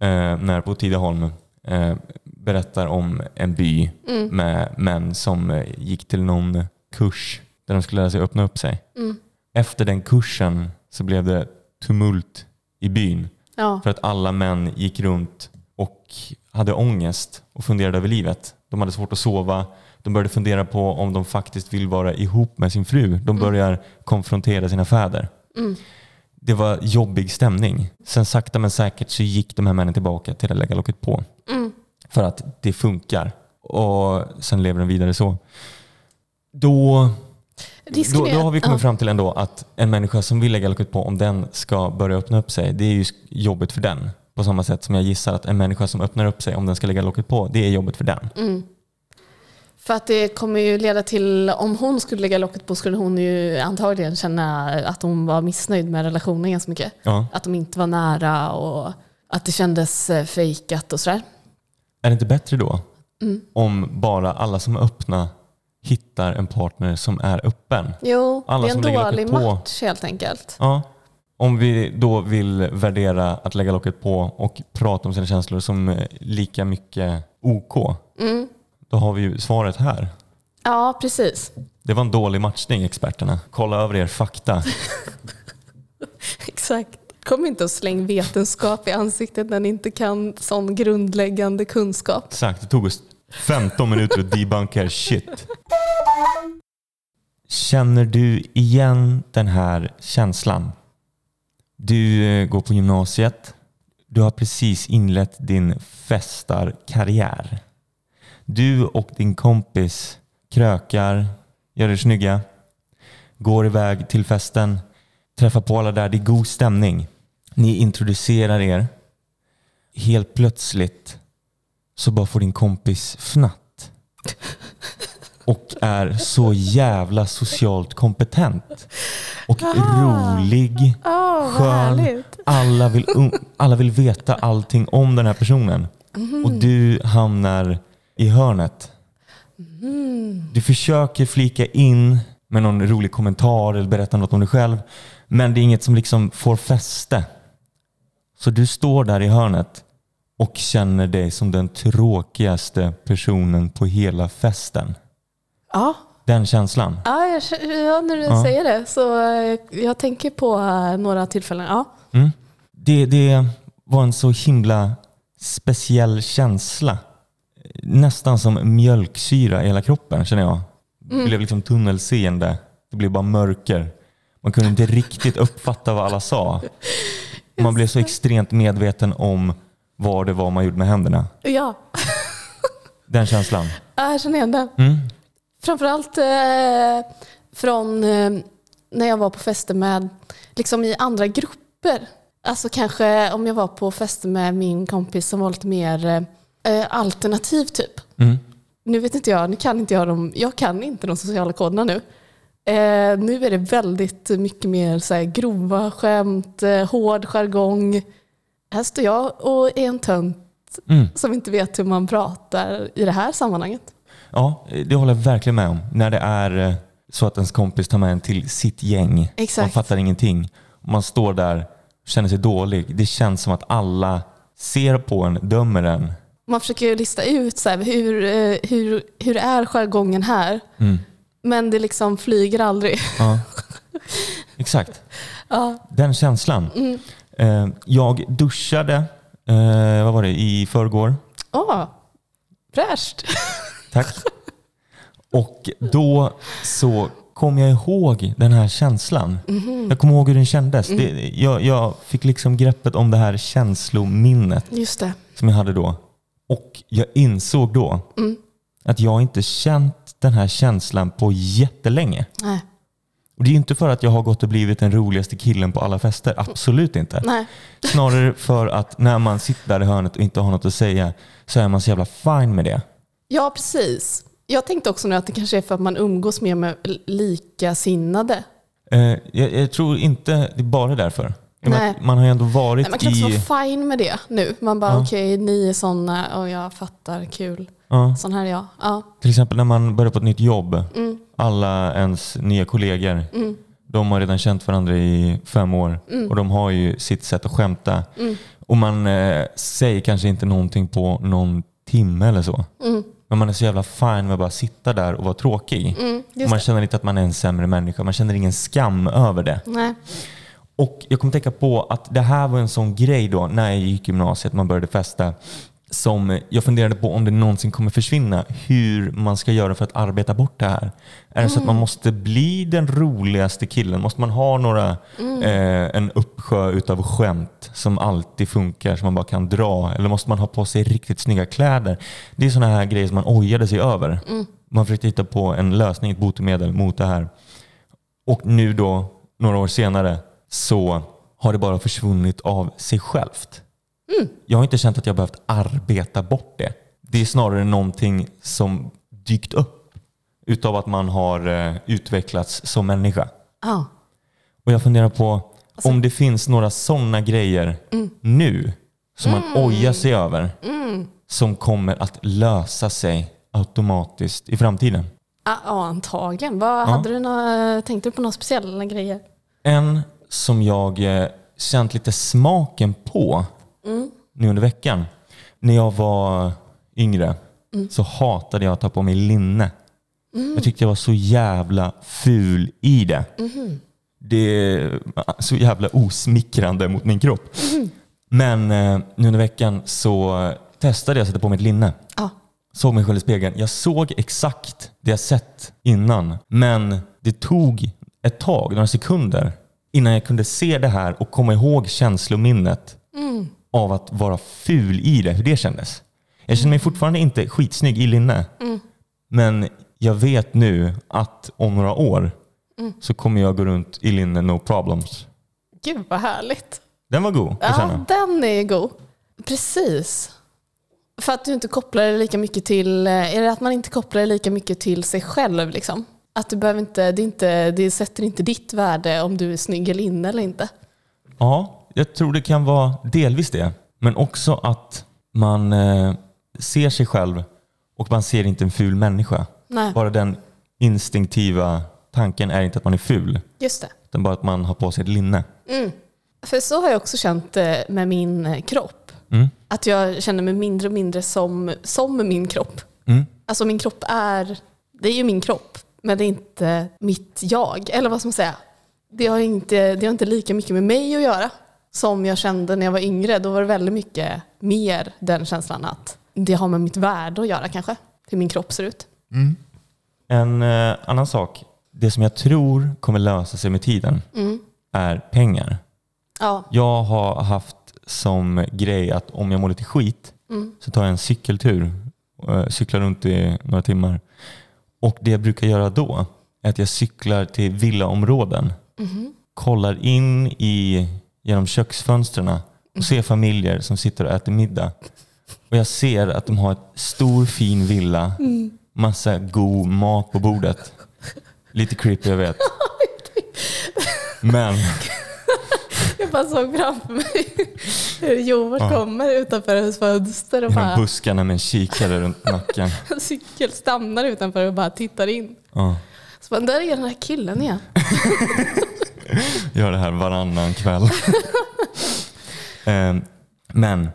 [0.00, 1.32] Eh, när på Tidaholm
[1.66, 4.36] eh, berättar om en by Mm.
[4.36, 6.64] med män som eh, gick till någon
[6.96, 8.82] kurs där de skulle lära sig öppna upp sig.
[8.96, 9.16] Mm.
[9.54, 11.48] Efter den kursen så blev det
[11.86, 12.46] tumult
[12.80, 13.80] i byn ja.
[13.82, 16.04] för att alla män gick runt och
[16.52, 18.54] hade ångest och funderade över livet.
[18.70, 19.66] De hade svårt att sova.
[20.02, 23.18] De började fundera på om de faktiskt vill vara ihop med sin fru.
[23.18, 25.28] De börjar konfrontera sina fäder.
[25.56, 25.76] Mm.
[26.34, 27.90] Det var jobbig stämning.
[28.06, 31.24] Sen sakta men säkert så gick de här männen tillbaka till att lägga locket på.
[31.50, 31.72] Mm.
[32.08, 33.32] För att det funkar.
[33.62, 35.36] Och sen lever de vidare så.
[36.52, 37.08] Då,
[38.14, 40.90] då, då har vi kommit fram till ändå att en människa som vill lägga locket
[40.90, 44.10] på, om den ska börja öppna upp sig, det är ju jobbet för den.
[44.34, 46.76] På samma sätt som jag gissar att en människa som öppnar upp sig, om den
[46.76, 48.30] ska lägga locket på, det är jobbet för den.
[48.36, 48.62] Mm.
[49.88, 53.18] För att det kommer ju leda till, om hon skulle lägga locket på skulle hon
[53.18, 56.92] ju antagligen känna att hon var missnöjd med relationen ganska mycket.
[57.02, 57.26] Ja.
[57.32, 58.92] Att de inte var nära och
[59.32, 61.22] att det kändes eh, fejkat och sådär.
[62.02, 62.80] Är det inte bättre då
[63.22, 63.40] Mm.
[63.52, 65.28] om bara alla som är öppna
[65.82, 67.92] hittar en partner som är öppen?
[68.02, 69.40] Jo, Alla det är en dålig på.
[69.40, 70.56] match helt enkelt.
[70.60, 70.82] Ja.
[71.38, 75.88] Om vi då vill värdera att lägga locket på och prata om sina känslor som
[75.88, 78.48] eh, lika mycket OK, Mm.
[78.90, 80.08] Då har vi ju svaret här.
[80.62, 81.52] Ja, precis.
[81.82, 83.40] Det var en dålig matchning experterna.
[83.50, 84.62] Kolla över er fakta.
[86.46, 86.98] Exakt.
[87.24, 92.24] Kom inte och släng vetenskap i ansiktet när ni inte kan sån grundläggande kunskap.
[92.28, 95.46] Exakt, det tog oss 15 minuter att debunka er shit.
[97.48, 100.72] Känner du igen den här känslan?
[101.76, 103.54] Du eh, går på gymnasiet.
[104.06, 107.58] Du har precis inlett din festarkarriär.
[108.50, 110.18] Du och din kompis
[110.50, 111.26] krökar,
[111.74, 112.40] gör er snygga,
[113.38, 114.78] går iväg till festen,
[115.38, 116.08] träffar på alla där.
[116.08, 117.06] Det är god stämning.
[117.54, 118.86] Ni introducerar er.
[119.94, 121.18] Helt plötsligt
[121.96, 123.90] så bara får din kompis fnatt.
[125.44, 128.88] Och är så jävla socialt kompetent.
[129.48, 132.22] Och rolig, Åh, vad skön.
[132.46, 135.86] Alla vill, un- alla vill veta allting om den här personen.
[136.44, 137.78] Och du hamnar
[138.18, 138.92] i hörnet.
[140.52, 144.78] Du försöker flika in med någon rolig kommentar eller berätta något om dig själv.
[145.26, 147.24] Men det är inget som liksom får fäste.
[148.38, 149.84] Så du står där i hörnet
[150.38, 154.94] och känner dig som den tråkigaste personen på hela festen.
[155.72, 157.00] Ja, Den känslan.
[157.04, 157.42] ja, jag,
[157.86, 158.42] ja när du Ja.
[158.44, 161.66] säger det så eh, jag tänker på eh, några tillfällen.
[161.66, 161.84] Ja.
[162.12, 162.30] Mm.
[162.76, 163.44] Det, det
[163.84, 164.92] var en så himla
[165.40, 166.98] speciell känsla.
[167.82, 170.60] Nästan som mjölksyra i hela kroppen känner jag.
[171.00, 172.58] Det blev liksom tunnelseende.
[172.90, 173.88] Det blev bara mörker.
[174.42, 176.62] Man kunde inte riktigt uppfatta vad alla sa.
[177.60, 179.52] Man blev så extremt medveten om
[179.96, 181.26] vad det var man gjorde med händerna.
[181.42, 181.74] ja,
[183.06, 183.66] Den känslan.
[183.94, 184.68] Ja, jag känner igen det.
[184.78, 184.96] Mm.
[185.62, 187.12] Framförallt eh,
[187.52, 188.30] från eh,
[188.90, 190.08] när jag var på fester med,
[190.54, 192.08] liksom i andra grupper.
[192.46, 196.26] Alltså kanske om jag var på fester med min kompis som var lite mer
[196.62, 198.00] eh, alternativ typ.
[198.20, 198.36] Mm.
[198.84, 201.84] Nu vet inte jag, nu kan inte jag de, jag kan inte de sociala koderna
[201.84, 201.94] nu.
[202.72, 208.02] Eh, nu är det väldigt mycket mer så här, grova skämt, eh, hård jargong.
[208.72, 210.44] Här står jag och är en tönt
[210.88, 211.06] Mm.
[211.14, 213.80] som inte vet hur man pratar i det här sammanhanget.
[214.30, 215.78] Ja, det håller jag verkligen med om.
[215.92, 216.74] När det är eh,
[217.12, 219.32] så att ens kompis tar med en till sitt gäng.
[219.36, 219.64] Exakt.
[219.64, 220.48] Man fattar ingenting.
[220.80, 221.66] Man står där
[222.02, 222.96] och känner sig dålig.
[222.96, 224.22] Det känns som att alla
[224.58, 226.12] ser på en, dömer en.
[226.48, 230.60] Man försöker lista ut så här, hur, eh, hur, hur är jargongen här.
[230.78, 230.98] Mm.
[231.42, 232.98] Men det liksom flyger aldrig.
[233.18, 233.38] Ja.
[234.56, 235.00] Exakt.
[235.48, 235.78] Ja.
[235.90, 236.70] Den känslan.
[237.38, 238.94] Eh, Jag duschade,
[239.48, 241.14] eh, vad var det, i förrgår.
[241.52, 241.84] Åh,
[242.74, 243.24] fräscht.
[243.92, 244.16] Tack.
[245.32, 246.32] Och då
[246.62, 249.38] så kom jag ihåg den här känslan.
[249.88, 250.88] Jag kommer ihåg hur den kändes.
[250.88, 255.12] Det, jag, jag fick liksom greppet om det här känslominnet Just det.
[255.34, 255.94] som jag hade då.
[256.48, 258.00] Och jag insåg då
[258.84, 262.26] att jag inte känt den här känslan på jättelänge.
[262.42, 262.64] Nej.
[263.38, 265.80] Och det är inte för att jag har gått och blivit den roligaste killen på
[265.80, 266.34] alla fester.
[266.36, 267.22] Absolut inte.
[267.24, 267.46] Nej.
[267.84, 271.12] Snarare för att när man sitter där i hörnet och inte har något att säga
[271.46, 272.82] så är man så jävla fine med det.
[273.28, 274.24] Ja, precis.
[274.46, 278.44] Jag tänkte också nu att det kanske är för att man umgås mer med likasinnade.
[278.90, 279.00] Eh,
[279.32, 281.34] jag, jag tror inte det är bara därför.
[281.60, 281.94] Nej.
[282.00, 283.22] Man har ju ändå varit Nej, man kan i...
[283.46, 284.54] vara fine med det nu.
[284.60, 285.00] Man bara Ja.
[285.02, 287.70] okej, ni är sådana och jag fattar, kul.
[287.88, 288.64] Ja, Sån här är jag.
[288.82, 289.02] Ja.
[289.20, 290.74] till exempel när man börjar på ett nytt jobb.
[290.96, 291.18] Mm.
[291.36, 293.22] Alla ens nya kollegor.
[293.90, 296.30] De har redan känt varandra i fem år Mm.
[296.30, 298.02] och de har ju sitt sätt att skämta.
[298.66, 302.64] Och man eh, säger kanske inte någonting på någon timme eller så.
[302.84, 303.02] Mm.
[303.28, 305.96] Men man är så jävla fine med att bara sitta där och vara tråkig.
[306.00, 306.60] Mm, man det.
[306.60, 308.02] känner inte att man är en sämre människa.
[308.04, 309.60] Man känner ingen skam över det.
[309.66, 309.94] Nej.
[310.78, 313.78] Och jag kommer tänka på att det här var en sån grej då när jag
[313.78, 315.34] gick i gymnasiet, man började festa,
[315.90, 318.44] som jag funderade på om det någonsin kommer försvinna.
[318.66, 320.92] Hur man ska göra för att arbeta bort det här.
[321.30, 324.00] Är det så att man måste bli den roligaste killen?
[324.00, 324.88] Måste man ha några,
[325.42, 329.92] eh, en uppsjö utav skämt som alltid funkar, som man bara kan dra?
[329.94, 331.98] Eller måste man ha på sig riktigt snygga kläder?
[332.36, 334.20] Det är sådana här grejer som man ojade sig över.
[334.70, 337.28] Man försökte hitta på en lösning, ett botemedel mot det här.
[338.26, 341.02] Och nu då, några år senare, så
[341.36, 343.62] har det bara försvunnit av sig självt.
[344.46, 346.72] Jag har inte känt att jag behövt arbeta bort det.
[347.00, 349.94] Det är snarare någonting som dykt upp
[350.46, 353.28] utav att man har eh, utvecklats som människa.
[353.62, 353.84] Ja.
[354.66, 355.40] Och jag funderar på
[355.84, 357.76] om det finns några sådana grejer
[358.20, 358.72] nu
[359.18, 360.50] som man ojar sig över
[361.30, 365.04] som kommer att lösa sig automatiskt i framtiden.
[365.44, 366.58] Ja, ja, antagligen.
[366.58, 369.20] Vad, hade du några, tänkte du på några speciella grejer?
[369.62, 373.44] En som jag eh, känt lite smaken på
[374.34, 375.04] nu under veckan.
[375.60, 376.52] När jag var
[376.96, 377.34] yngre
[377.90, 379.70] så hatade jag att ta på mig linne.
[380.54, 383.24] Jag tyckte jag var så jävla ful i det.
[384.20, 385.00] Det är
[385.38, 387.56] så jävla osmickrande mot min kropp.
[388.30, 391.92] Men eh, nu under veckan så testade jag att sätta på mig ett linne.
[392.16, 392.30] Ja.
[392.72, 393.54] Såg mig själv i spegeln.
[393.58, 396.36] Jag såg exakt det jag sett innan.
[396.48, 397.90] Men det tog
[398.22, 399.52] ett tag, några sekunder,
[399.92, 402.96] innan jag kunde se det här och komma ihåg känslominnet
[403.72, 405.32] av att vara ful i det.
[405.32, 406.02] Hur det kändes.
[406.46, 408.44] Jag känner mig fortfarande inte skitsnygg i linne.
[409.30, 412.30] Men jag vet nu att om några år
[413.00, 415.26] så kommer jag gå runt i linne no problems.
[415.84, 416.80] Gud vad härligt.
[417.10, 418.90] Den var god att Ja, den är god.
[419.44, 420.30] Precis.
[421.20, 423.90] För att du inte kopplar det lika mycket till, eh, är det att man inte
[423.90, 426.04] kopplar det lika mycket till sig själv liksom?
[426.38, 429.88] Att du behöver inte, det, inte, det sätter inte ditt värde om du är snygg
[429.88, 430.68] eller inne eller inte.
[431.38, 433.72] Ja, jag tror det kan vara delvis det.
[433.98, 436.14] Men också att man eh,
[436.58, 437.42] ser sig själv
[437.96, 439.46] och man ser inte en ful människa.
[439.68, 440.36] Nej, Bara den
[440.80, 441.82] instinktiva
[442.12, 443.88] tanken är inte att man är ful, just det.
[444.04, 445.44] utan bara att man har på sig ett linne.
[446.42, 449.12] För så har jag också känt eh, med min eh, kropp.
[449.30, 449.48] Mm.
[449.68, 452.80] Att jag känner mig mindre och mindre som, som min kropp.
[453.06, 453.26] Mm.
[453.46, 454.58] Alltså min kropp är,
[455.00, 457.90] det är ju min kropp, men det är inte mitt jag.
[457.90, 458.56] Eller vad ska man säga?
[459.12, 461.50] Det har inte, det har inte lika mycket med mig att göra
[461.90, 463.38] som jag kände när jag var yngre.
[463.38, 467.48] Då var det väldigt mycket mer den känslan att det har med mitt värde att
[467.48, 467.96] göra kanske.
[468.30, 469.06] Hur min kropp ser ut.
[470.28, 474.58] En eh, annan sak, det som jag tror kommer lösa sig med tiden Mm.
[474.92, 475.76] är pengar.
[476.40, 476.64] Ja.
[476.70, 477.76] Jag har haft
[478.06, 480.74] som grej att om jag mår lite skit Mm.
[480.80, 481.90] så tar jag en cykeltur.
[482.48, 484.20] eh, Cyklar runt i några timmar.
[485.00, 486.26] Och det jag brukar göra då
[486.62, 488.72] är att jag cyklar till villaområden.
[488.98, 489.32] Mhm.
[489.54, 491.06] Kollar in i,
[491.42, 492.48] genom köksfönstren
[492.98, 494.92] och ser familjer som sitter och äter middag.
[495.70, 498.32] Och jag ser att de har ett stor fin villa,
[498.92, 500.92] massa god mat på bordet.
[501.72, 502.56] Lite creepy jag vet.
[504.40, 504.74] Men
[506.32, 507.54] Jag bara såg framför mig
[508.20, 512.88] hur Joel kommer utanför hennes fönster och bara buskarna med en kikare runt nacken.
[513.20, 515.56] cykel stannar utanför och bara tittar in.
[515.72, 515.96] Ja.
[516.40, 517.78] Så bara, där är den här killen igen.
[519.72, 521.08] Gör det här varannan kväll.
[522.84, 523.22] Ehm,
[523.72, 524.08] Men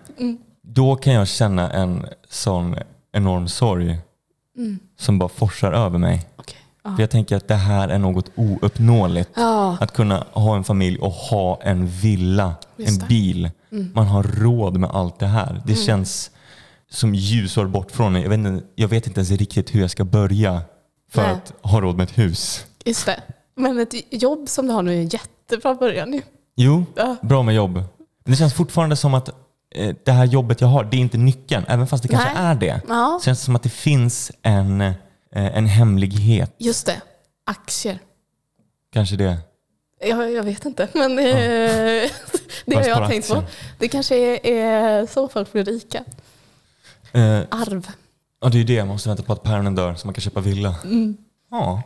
[0.61, 2.75] då kan jag känna en sån
[3.13, 3.97] enorm sorg
[4.99, 6.25] som bara forsar över mig.
[6.35, 6.57] Okej.
[6.83, 9.29] För jag tänker att det här är något ouppnåeligt.
[9.35, 9.77] Ja.
[9.81, 13.01] Att kunna ha en familj och ha en villa, Just en det.
[13.05, 13.07] Mm.
[13.07, 13.51] bil.
[13.93, 15.61] Man har råd med allt det här.
[15.65, 16.31] Det känns
[16.91, 18.15] som ljusår bort från.
[18.21, 20.61] Jag vet, inte, jag vet inte ens riktigt hur jag ska börja
[21.11, 21.31] för Nej.
[21.31, 22.65] att ha råd med ett hus.
[22.85, 23.19] Just det.
[23.55, 26.21] Men ett jobb som du har nu är en jättebra början ju.
[26.55, 27.15] Jo, Ja.
[27.21, 27.73] bra med jobb.
[27.73, 29.29] Men det känns fortfarande som att
[29.75, 31.65] eh, det här jobbet jag har, det är inte nyckeln.
[31.67, 32.43] Även fast det kanske Nej.
[32.51, 32.81] är det.
[32.87, 33.17] Ja.
[33.21, 34.93] Det känns som att det finns en,
[35.35, 36.55] en hemlighet.
[36.57, 37.01] Just det.
[37.45, 37.99] Aktier.
[38.93, 39.37] Kanske det.
[40.01, 41.25] Jag, jag vet inte, men eh,
[42.65, 43.43] det har jag tänkt på.
[43.79, 46.03] Det kanske är, är så folk blir rika.
[47.11, 47.87] Eh, Arv.
[48.41, 48.77] Ja, det är ju det.
[48.77, 50.75] Man måste vänta på att päronen dör så man kan köpa villa.
[50.83, 51.17] Mm.
[51.51, 51.81] Ja.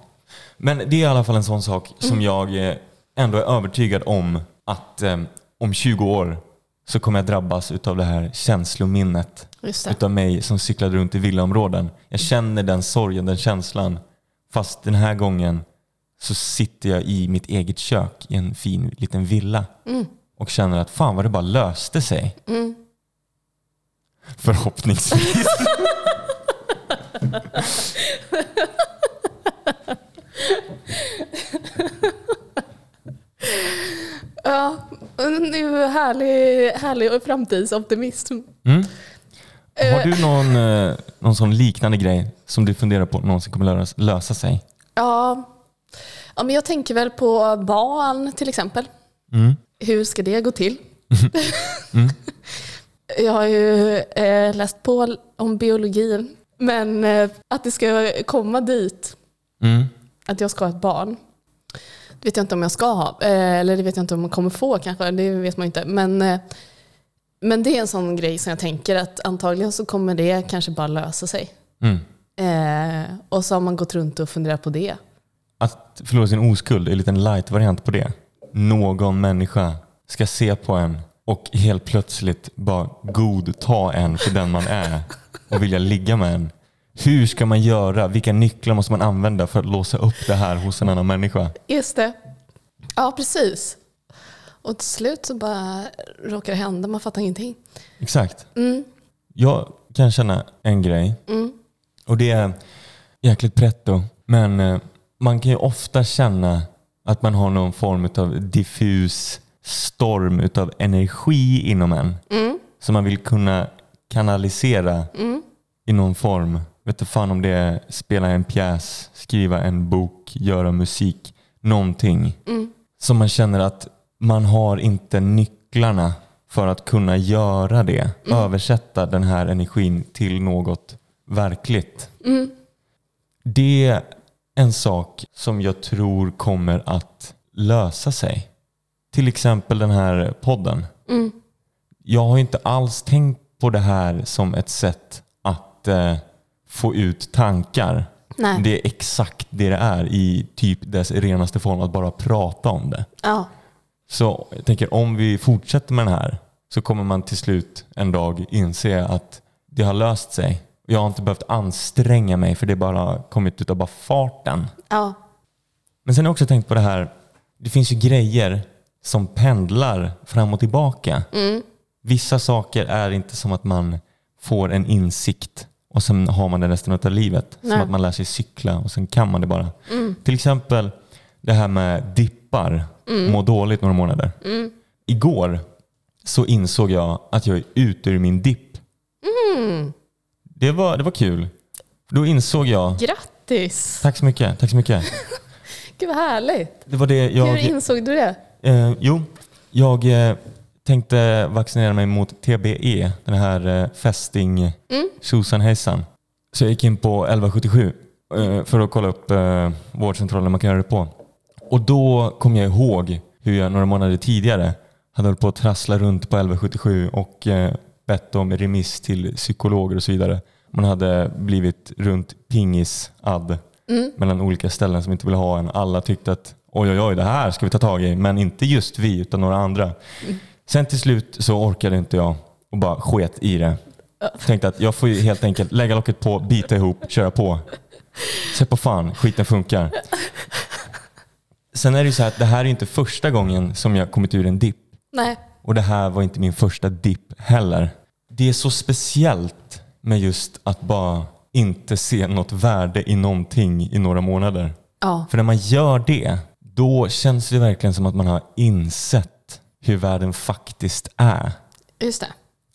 [0.58, 2.76] Men det är i alla fall en sån sak som jag eh,
[3.18, 5.18] ändå är övertygad om att eh,
[5.60, 6.38] om 20 år
[6.90, 11.20] så kommer jag drabbas utav det här känslominnet Just utav mig som cyklade runt i
[11.20, 11.90] villaområden.
[12.10, 14.00] Jag känner den sorgen, den känslan.
[14.54, 15.62] Fast den här gången
[16.22, 19.66] så sitter jag i mitt eget kök i en fin liten villa
[20.38, 22.36] och känner att fan vad det bara löste sig.
[24.38, 25.48] Förhoppningsvis.
[34.44, 34.87] Ja,
[35.18, 38.40] det är härlig, härlig framtidsoptimism.
[38.66, 38.84] Mm.
[39.76, 39.94] Eh.
[39.94, 43.94] Har du någon, eh, någon sån liknande grej som du funderar på någonsin kommer lösa,
[43.98, 44.64] lösa sig?
[44.94, 45.44] Ja.
[46.36, 48.86] ja, men jag tänker väl på barn till exempel.
[49.34, 49.56] Mm.
[49.80, 50.78] Hur ska det gå till?
[53.20, 57.06] Jag har ju eh, läst på om biologin, men
[57.48, 59.14] att det ska komma dit,
[59.64, 59.84] Mm.
[60.26, 61.16] att jag ska ha ett barn,
[62.20, 63.18] det vet jag inte om jag ska ha.
[63.22, 65.86] Eh, eller det vet jag inte om man kommer få kanske, det vet man inte.
[65.86, 66.40] Men, eh,
[67.42, 70.72] men det är en sån grej som jag tänker att antagligen så kommer det kanske
[70.72, 71.50] bara lösa sig.
[71.82, 72.00] Mm.
[72.40, 74.96] Eh, och så har man gått runt och funderat på det.
[75.60, 78.12] Att förlora sin oskuld är en liten light-variant på det.
[78.54, 79.76] Någon människa
[80.08, 85.00] ska se på en och helt plötsligt bara godta en för den man är
[85.50, 86.52] och vilja ligga med en.
[87.04, 88.08] Hur ska man göra?
[88.08, 91.50] Vilka nycklar måste man använda för att låsa upp det här hos en annan människa?
[91.68, 92.14] Just det.
[92.96, 93.78] Ja, precis.
[94.62, 95.84] Och till slut så bara
[96.24, 97.56] råkar det hända, man fattar ingenting.
[98.00, 98.46] Exakt.
[98.56, 98.84] Mm,
[99.34, 101.52] Jag kan känna en grej mm,
[102.06, 102.52] och det är
[103.22, 104.02] jäkligt pretto.
[104.26, 104.78] Men eh,
[105.20, 106.62] man kan ju ofta känna
[107.06, 112.16] att man har någon form av diffus storm utav energi inom en.
[112.30, 113.68] mm, som man vill kunna
[114.10, 115.42] kanalisera mm.
[115.86, 116.60] i någon form.
[116.88, 122.38] Vet du fan om det är spela en pjäs, skriva en bok, göra musik, någonting.
[122.48, 122.72] Mm.
[123.00, 123.88] Som man känner att
[124.20, 126.14] man har inte nycklarna
[126.50, 128.12] för att kunna göra det.
[128.26, 130.98] Översätta den här energin till något
[131.30, 132.10] verkligt.
[132.26, 132.50] Mm.
[133.44, 134.04] Det är
[134.56, 138.48] en sak som jag tror kommer att lösa sig.
[139.14, 140.86] Till exempel den här podden.
[141.10, 141.32] Mm.
[142.04, 146.16] Jag har inte alls tänkt på det här som ett sätt att eh,
[146.68, 148.06] få ut tankar.
[148.38, 148.62] Nej.
[148.64, 152.90] Det är exakt det det är i typ dess renaste form, att bara prata om
[152.90, 153.06] det.
[153.24, 153.46] Ja.
[154.10, 156.38] Så jag tänker om vi fortsätter med den här
[156.74, 159.42] så kommer man till slut en dag inse att
[159.72, 160.62] det har löst sig.
[160.88, 164.68] Jag har inte behövt anstränga mig för det bara kommit utav bara farten.
[164.90, 165.14] Ja.
[166.04, 167.14] Men sen har jag också tänkt på det här,
[167.60, 168.62] det finns ju grejer
[169.04, 171.24] som pendlar fram och tillbaka.
[171.32, 171.64] Mm.
[172.04, 174.00] vissa saker är inte som att man
[174.42, 177.58] får en insikt och sen har man det resten av livet.
[177.62, 177.72] Nej.
[177.72, 179.68] Som att man lär sig cykla och sen kan man det bara.
[179.92, 180.16] Mm.
[180.24, 180.92] Till exempel
[181.42, 182.86] det här med dippar,
[183.32, 184.32] må dåligt några månader.
[184.46, 184.72] Mm.
[185.06, 185.60] Igår
[186.24, 188.78] så insåg jag att jag är ute ur min dipp.
[189.58, 189.94] Mm.
[190.44, 191.48] Det var, det var kul.
[192.12, 194.00] Då insåg jag, Grattis!
[194.02, 195.04] tack så mycket, tack så mycket.
[195.98, 196.82] Gud vad härligt.
[196.86, 198.36] Det var det Hur jag, insåg du det?
[198.62, 199.22] eh, jo,
[199.72, 200.36] jag eh,
[200.88, 205.10] tänkte vaccinera mig mot TBE, den här eh, fästing Mm.
[205.22, 206.06] tjosan hejsan.
[206.56, 207.94] Så jag gick in på 1177
[208.36, 211.08] eh, för att kolla upp eh, vårdcentralen man kan göra det på.
[211.70, 214.72] Och då kom jag ihåg hur jag några månader tidigare
[215.14, 217.48] hade hållit på att trassla runt på 1177 och
[218.08, 220.42] bett om remiss till psykologer och så vidare.
[220.74, 223.58] Man hade blivit runt pingis-ad
[223.90, 224.12] Mm.
[224.18, 225.70] mellan olika ställen som inte ville ha en.
[225.74, 228.66] Alla tyckte att oj oj oj det här ska vi ta tag i men inte
[228.66, 229.92] just vi utan några andra.
[230.70, 232.36] Sen till slut så orkade inte jag
[232.72, 233.78] och bara sket i det.
[234.46, 237.60] Tänkte att jag får ju helt enkelt lägga locket på, bita ihop, köra på.
[238.56, 239.92] Se på fan, skiten funkar.
[241.74, 244.12] Sen är det ju så här att det här är inte första gången som jag
[244.12, 244.78] kommit ur en dipp.
[245.14, 245.36] Nej.
[245.64, 247.90] Och det här var inte min första dipp heller.
[248.30, 254.00] Det är så speciellt med just att bara inte se något värde i någonting i
[254.00, 254.74] några månader.
[255.02, 255.26] Ja.
[255.30, 259.32] För när man gör det, då känns det verkligen som att man har insett
[259.82, 261.52] hur världen faktiskt är.
[262.00, 262.28] Just det.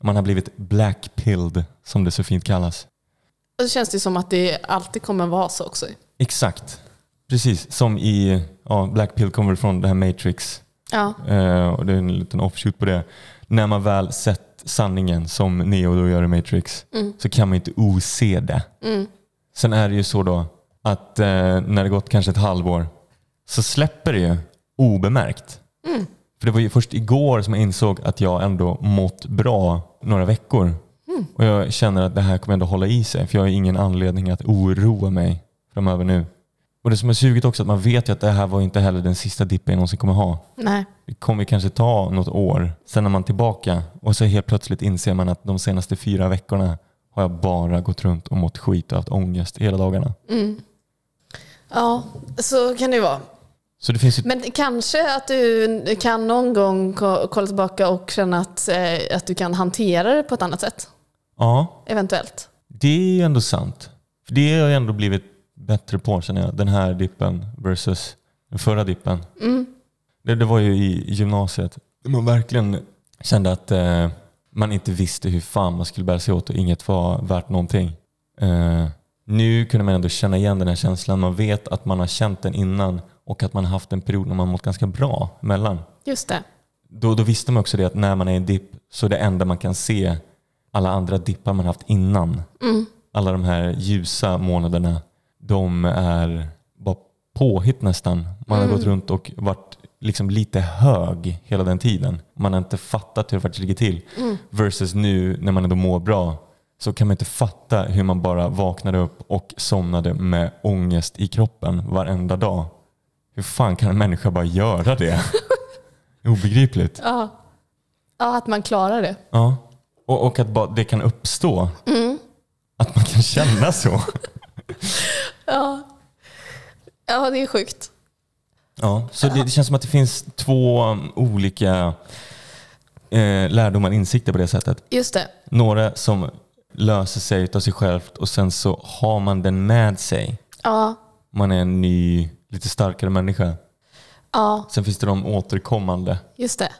[0.03, 2.87] Man har blivit blackpilled, som det så fint kallas.
[3.59, 5.87] Och så känns det som att det alltid kommer vara så också.
[6.19, 6.81] Exakt.
[7.29, 10.63] Precis som i, ja, Blackpill kommer från det här Matrix.
[10.93, 11.15] Ja.
[11.29, 13.05] Eh, och det är en liten offshoot på det.
[13.47, 17.13] När man väl sett sanningen som Neo då gör i Matrix Mm.
[17.19, 18.63] så kan man inte ose det.
[18.85, 19.07] Mm.
[19.57, 20.45] Sen är det ju så då
[20.83, 21.27] att eh,
[21.61, 22.87] när det gått kanske ett halvår
[23.49, 24.37] så släpper det ju
[24.79, 25.61] obemärkt.
[25.87, 26.07] Mm.
[26.43, 30.25] För det var ju först igår som jag insåg att jag ändå mått bra några
[30.25, 30.75] veckor.
[31.09, 31.27] Mm.
[31.35, 33.77] Och jag känner att det här kommer ändå hålla i sig för jag har ingen
[33.77, 36.27] anledning att oroa mig framöver nu.
[36.85, 38.81] Och det som är sugigt också att man vet ju att det här var inte
[38.81, 40.39] heller den sista dippen jag någonsin kommer ha.
[40.57, 40.85] Nej.
[41.07, 42.73] Det kommer kanske ta något år.
[42.87, 46.79] Sen är man tillbaka och så helt plötsligt inser man att de senaste fyra veckorna
[47.15, 50.15] har jag bara gått runt och mått skit och haft ångest hela dagarna.
[50.31, 50.61] Mm.
[51.75, 52.03] Ja,
[52.39, 53.21] så kan det ju vara.
[53.85, 54.23] Så det finns ju...
[54.25, 59.27] Men kanske att du kan någon gång ko- kolla tillbaka och känna att, eh, att
[59.27, 60.89] du kan hantera det på ett annat sätt.
[61.39, 62.49] Ja, Eventuellt.
[62.69, 63.91] det är ju ändå sant.
[64.27, 65.25] För det har jag ändå blivit
[65.55, 66.55] bättre på känner jag.
[66.55, 68.17] Den här dippen versus
[68.51, 69.19] den förra dippen.
[69.41, 69.67] Mm.
[70.25, 71.79] Det, det var ju i gymnasiet.
[72.05, 72.79] Man verkligen
[73.21, 74.09] kände att eh,
[74.51, 77.93] man inte visste hur fan man skulle bära sig åt och inget var värt någonting.
[78.41, 78.87] Eh,
[79.33, 81.21] nu kunde man ändå känna igen den här känslan.
[81.21, 84.27] Man vet att man har känt den innan och att man har haft en period
[84.27, 85.79] när man mått ganska bra mellan.
[86.05, 86.43] Just det.
[86.89, 89.17] Då, då visste man också det att när man är i dipp så är det
[89.17, 90.17] enda man kan se
[90.73, 92.43] alla andra dippar man haft innan.
[92.63, 92.87] Mm.
[93.13, 95.01] Alla de här ljusa månaderna,
[95.41, 96.47] de är
[96.79, 96.97] bara
[97.35, 98.27] påhitt nästan.
[98.47, 98.77] Man har Mm.
[98.77, 102.21] gått runt och varit liksom lite hög hela den tiden.
[102.37, 104.01] Man har inte fattat hur det faktiskt ligger till.
[104.19, 104.37] Mm.
[104.51, 106.37] Versus nu när man ändå mår bra
[106.83, 111.29] så kan man inte fatta hur man bara vaknade upp och somnade med ångest i
[111.29, 112.65] kroppen varenda dag.
[113.35, 115.25] Hur fan kan en människa bara göra det?
[116.25, 117.01] Obegripligt.
[117.05, 117.29] Ja.
[118.19, 119.17] ja, att man klarar det.
[119.31, 119.57] Ja.
[120.07, 121.69] Och, och att bara det kan uppstå.
[121.87, 122.19] Mm.
[122.77, 124.01] Att man kan känna så.
[125.47, 125.83] Ja.
[127.07, 127.91] ja, det är sjukt.
[128.81, 131.95] Ja, så det, det känns som att det finns två olika
[133.11, 134.85] eh, lärdomar och insikter på det sättet.
[134.91, 135.29] Just det.
[135.51, 136.31] Några som
[136.73, 140.39] löser sig av sig självt och sen så har man den med sig.
[140.63, 140.95] Ja.
[141.33, 143.53] Man är en ny, lite starkare människa.
[144.33, 146.19] ja, Sen finns det de återkommande.
[146.37, 146.73] just det.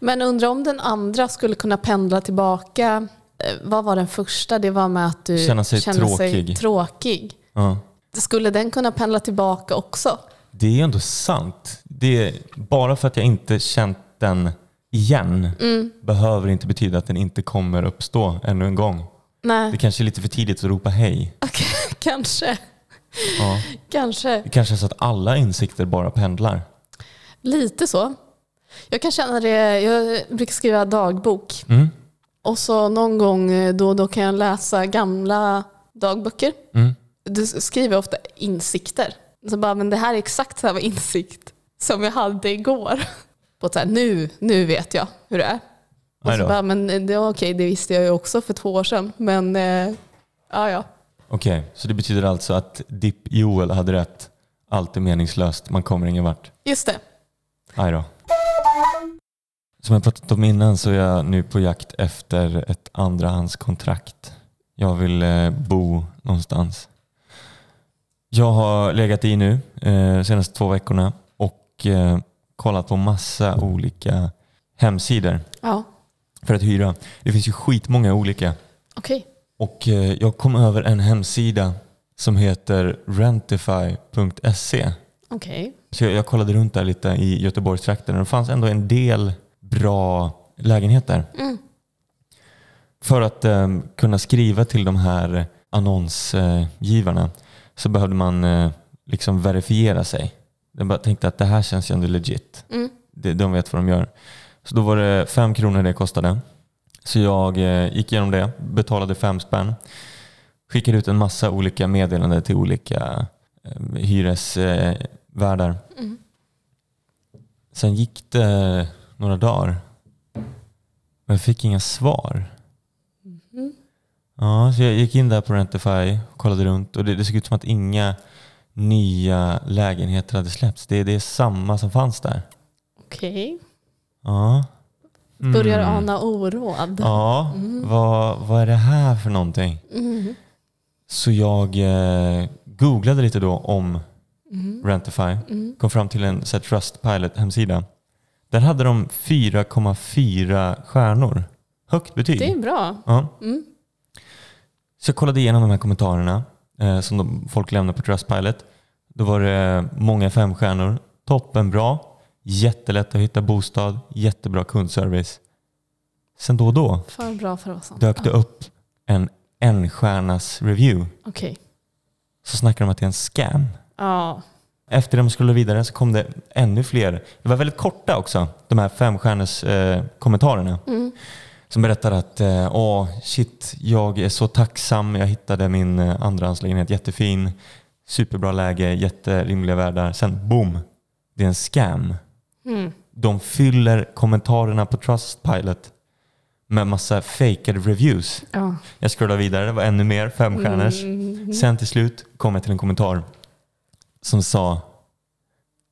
[0.00, 3.08] Men undrar om den andra skulle kunna pendla tillbaka.
[3.38, 4.58] Eh, Vad var den första?
[4.58, 6.58] Det var med att du sig känner sig tråkig.
[6.58, 7.32] tråkig.
[7.52, 7.76] Ja.
[8.16, 10.18] Skulle den kunna pendla tillbaka också?
[10.50, 11.80] Det är ändå sant.
[11.84, 14.50] Det är, bara för att jag inte känt den
[14.92, 15.90] igen Mm.
[16.02, 19.04] behöver inte betyda att den inte kommer uppstå ännu en gång.
[19.42, 21.34] Nej, Det kanske är lite för tidigt att ropa hej.
[21.40, 21.66] Okej,
[21.98, 22.58] kanske.
[23.38, 23.58] Ja.
[23.90, 24.42] Kanske.
[24.42, 26.60] Det kanske är så att alla insikter bara pendlar.
[27.42, 28.14] Lite så.
[28.88, 31.88] Jag kan känna det, jag brukar skriva dagbok Mm.
[32.42, 36.52] och så någon gång eh, då och då kan jag läsa gamla dagböcker.
[36.74, 36.94] Mm.
[37.24, 39.14] Du skriver ofta insikter.
[39.50, 43.00] Så bara, men det här är exakt samma insikt som jag hade igår.
[43.60, 45.58] På så här, nu, nu vet jag hur det är.
[46.24, 48.84] Och så bara, men det, var okej, det visste jag ju också för två år
[48.84, 49.12] sedan.
[49.16, 49.94] Men eh,
[50.52, 50.84] ja, ja.
[51.28, 54.30] Okej, så det betyder alltså att Dipp Joel hade rätt.
[54.70, 56.50] Allt är meningslöst, man kommer ingen vart.
[56.64, 56.96] Just det.
[57.74, 58.04] Aj då.
[59.82, 64.32] Som jag pratat om innan så är jag nu på jakt efter ett andrahandskontrakt.
[64.74, 66.88] Jag vill eh, bo någonstans.
[68.28, 72.18] Jag har legat i nu eh, senaste två veckorna och eh,
[72.56, 74.30] kollat på massa olika
[74.76, 75.82] hemsidor Ja,
[76.42, 76.94] för att hyra.
[77.22, 78.52] Det finns ju skitmånga olika.
[78.94, 79.26] okej.
[79.58, 81.72] Och eh, jag kom över en hemsida
[82.18, 84.92] som heter rentify.se.
[85.28, 85.72] Okej.
[85.90, 89.32] Så jag, jag kollade runt där lite i Göteborgstrakten och det fanns ändå en del
[89.60, 91.24] bra lägenheter.
[91.38, 91.58] Mm.
[93.02, 97.30] För att eh, kunna skriva till de här annonsgivarna
[97.76, 98.70] så behövde man eh,
[99.06, 100.34] liksom verifiera sig.
[100.72, 102.64] Jag bara tänkte att det här känns ju ändå legit.
[102.70, 102.90] Mm.
[103.36, 104.08] De vet vad de gör.
[104.70, 106.38] Så då var det fem kronor det kostade.
[107.04, 109.74] Så jag eh, gick igenom det, betalade fem spänn.
[110.72, 113.26] Skickade ut en massa olika meddelanden till olika
[113.64, 115.78] eh, hyresvärdar.
[115.98, 116.18] Mm.
[117.72, 119.76] Sen gick det några dagar.
[121.24, 122.44] Men jag fick inga svar.
[123.52, 123.72] Mm.
[124.38, 127.36] Ja, så jag gick in där på Rentify och kollade runt och det, det såg
[127.36, 128.14] ut som att inga
[128.72, 130.86] nya lägenheter hade släppts.
[130.86, 132.42] Det, det är samma som fanns där.
[132.98, 133.58] Okej.
[134.24, 134.64] Ja.
[135.40, 135.52] Mm.
[135.52, 136.96] Börjar ana oråd.
[137.00, 137.52] Ja,
[137.82, 139.78] vad, vad är det här för någonting?
[139.94, 140.34] Mm.
[141.08, 143.98] Så jag eh, googlade lite då om
[144.52, 144.82] Mm.
[144.84, 145.22] Rentify.
[145.22, 145.76] Mm.
[145.78, 147.84] Kom fram till en så här, Trustpilot hemsida.
[148.48, 151.44] Där hade de 4,4 stjärnor.
[151.88, 152.38] Högt betyg.
[152.38, 152.96] Det är bra.
[153.06, 153.26] Ja.
[153.42, 153.64] Mm.
[155.00, 156.42] Så jag kollade igenom de här kommentarerna
[156.80, 158.64] eh, som de, folk lämnade på Trustpilot.
[159.14, 160.98] Då var det många femstjärnor.
[161.26, 161.98] Toppenbra.
[162.42, 163.98] Jättelätt att hitta bostad.
[164.14, 165.40] Jättebra kundservice.
[166.38, 168.00] Sen då och då För bra för sant.
[168.00, 168.64] dök det upp
[169.06, 169.28] en
[169.60, 171.10] enstjärnas review.
[171.26, 171.56] Okej.
[172.44, 173.66] Så snackade de att det är en scam.
[173.96, 174.42] Ja.
[174.90, 177.12] Efter de skulle vidare så kom det ännu fler.
[177.42, 180.78] Det var väldigt korta också, de här femstjärnes eh, kommentarerna.
[180.86, 181.12] Mm.
[181.68, 185.16] Som berättade att eh, åh shit, jag är så tacksam.
[185.16, 187.50] Jag hittade min eh, andrahandslägenhet jättefin.
[188.08, 190.12] Superbra läge, jätterimliga värdar.
[190.12, 190.78] Sen boom,
[191.34, 192.14] det är en scam.
[192.70, 192.92] Mm.
[193.10, 195.90] De fyller kommentarerna på Trustpilot
[196.66, 198.42] med massa fejkade reviews.
[198.50, 198.76] Ja.
[198.98, 201.02] Jag scrollade vidare, det var ännu mer femstjärnors.
[201.02, 201.52] Mm.
[201.52, 203.22] Sen till slut kom jag till en kommentar
[204.22, 204.80] som sa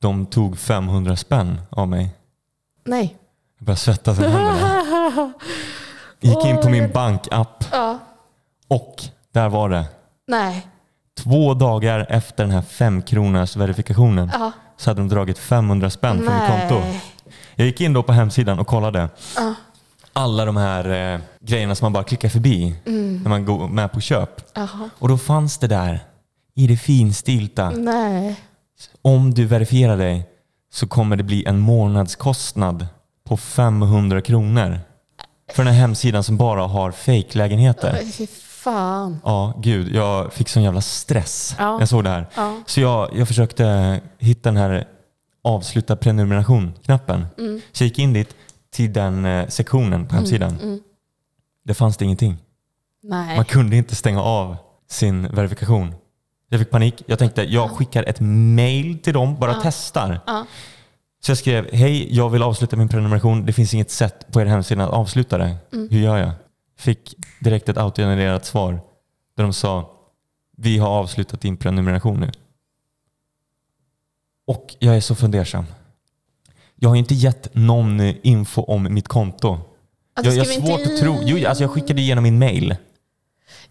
[0.01, 2.15] de tog 500 spänn av mig.
[2.85, 3.15] Nej.
[3.57, 5.33] Jag började svettas i händerna.
[6.21, 7.99] Gick in på min bankapp Ja.
[8.67, 9.85] och där var det.
[10.27, 10.67] Nej.
[11.17, 14.51] Två dagar efter den här femkronors verifikationen Ja.
[14.79, 16.79] Så hade de dragit 500 spänn från mitt konto.
[16.79, 17.01] Nej.
[17.55, 19.09] Jag gick in då på hemsidan och kollade.
[19.35, 19.53] Ja.
[20.13, 23.21] Alla de här eh, grejerna som man bara klickar förbi Mm.
[23.23, 24.29] när man går med på köp.
[24.55, 24.89] Jaha.
[24.99, 25.99] Och då fanns det där
[26.55, 27.69] i det finstilta.
[27.69, 28.35] Nej.
[29.01, 30.29] Om du verifierar dig
[30.73, 32.87] så kommer det bli en månadskostnad
[33.27, 34.79] på 500 kronor.
[35.55, 37.99] För den här hemsidan som bara har fejklägenheter.
[38.63, 39.19] Fan.
[39.23, 39.95] Ja, gud.
[39.95, 41.79] Jag fick sån jävla stress Ja.
[41.79, 42.27] jag såg det här.
[42.35, 42.55] Ja.
[42.65, 44.87] Så jag, jag försökte hitta den här
[45.41, 47.25] avsluta prenumeration-knappen.
[47.37, 47.61] Mm.
[47.71, 48.35] Så jag gick in dit
[48.71, 50.57] till den eh, sektionen på hemsidan.
[50.63, 50.79] Mm.
[51.65, 52.37] Det fanns det ingenting.
[53.03, 53.35] Nej.
[53.35, 54.57] Man kunde inte stänga av
[54.89, 55.93] sin verifikation.
[56.49, 57.03] Jag fick panik.
[57.05, 58.19] Jag tänkte jag skickar ett
[58.55, 59.59] mail till dem, bara Ja.
[59.63, 60.19] testar.
[60.27, 60.45] Ja.
[61.21, 63.45] Så jag skrev, hej jag vill avsluta min prenumeration.
[63.45, 65.55] Det finns inget sätt på er hemsida att avsluta det.
[65.73, 65.87] Mm.
[65.91, 66.31] Hur gör jag?
[66.79, 68.81] Fick direkt ett autogenererat svar
[69.35, 69.91] där de sa,
[70.57, 72.31] vi har avslutat din prenumeration nu.
[74.47, 75.65] Och jag är så fundersam.
[76.75, 79.57] Jag har inte gett någon info om mitt konto.
[80.15, 81.17] Det Jag, jag har svårt inte att tro.
[81.21, 82.75] Jo, alltså jag skickade igenom min mail.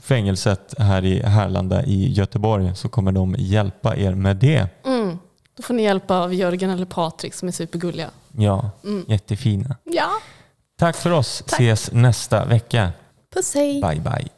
[0.00, 4.68] fängelset här i Härlanda i Göteborg så kommer de hjälpa er med det.
[4.86, 5.18] Mm.
[5.56, 8.10] Då får ni hjälp av Jörgen eller Patrik som är supergulliga.
[8.36, 9.04] Ja, Mm.
[9.08, 9.76] jättefina.
[9.84, 10.08] Ja,
[10.78, 11.42] Tack för oss.
[11.46, 11.60] Tack.
[11.60, 12.90] Ses nästa vecka.
[13.30, 13.80] Pussy.
[13.80, 14.37] Bye bye.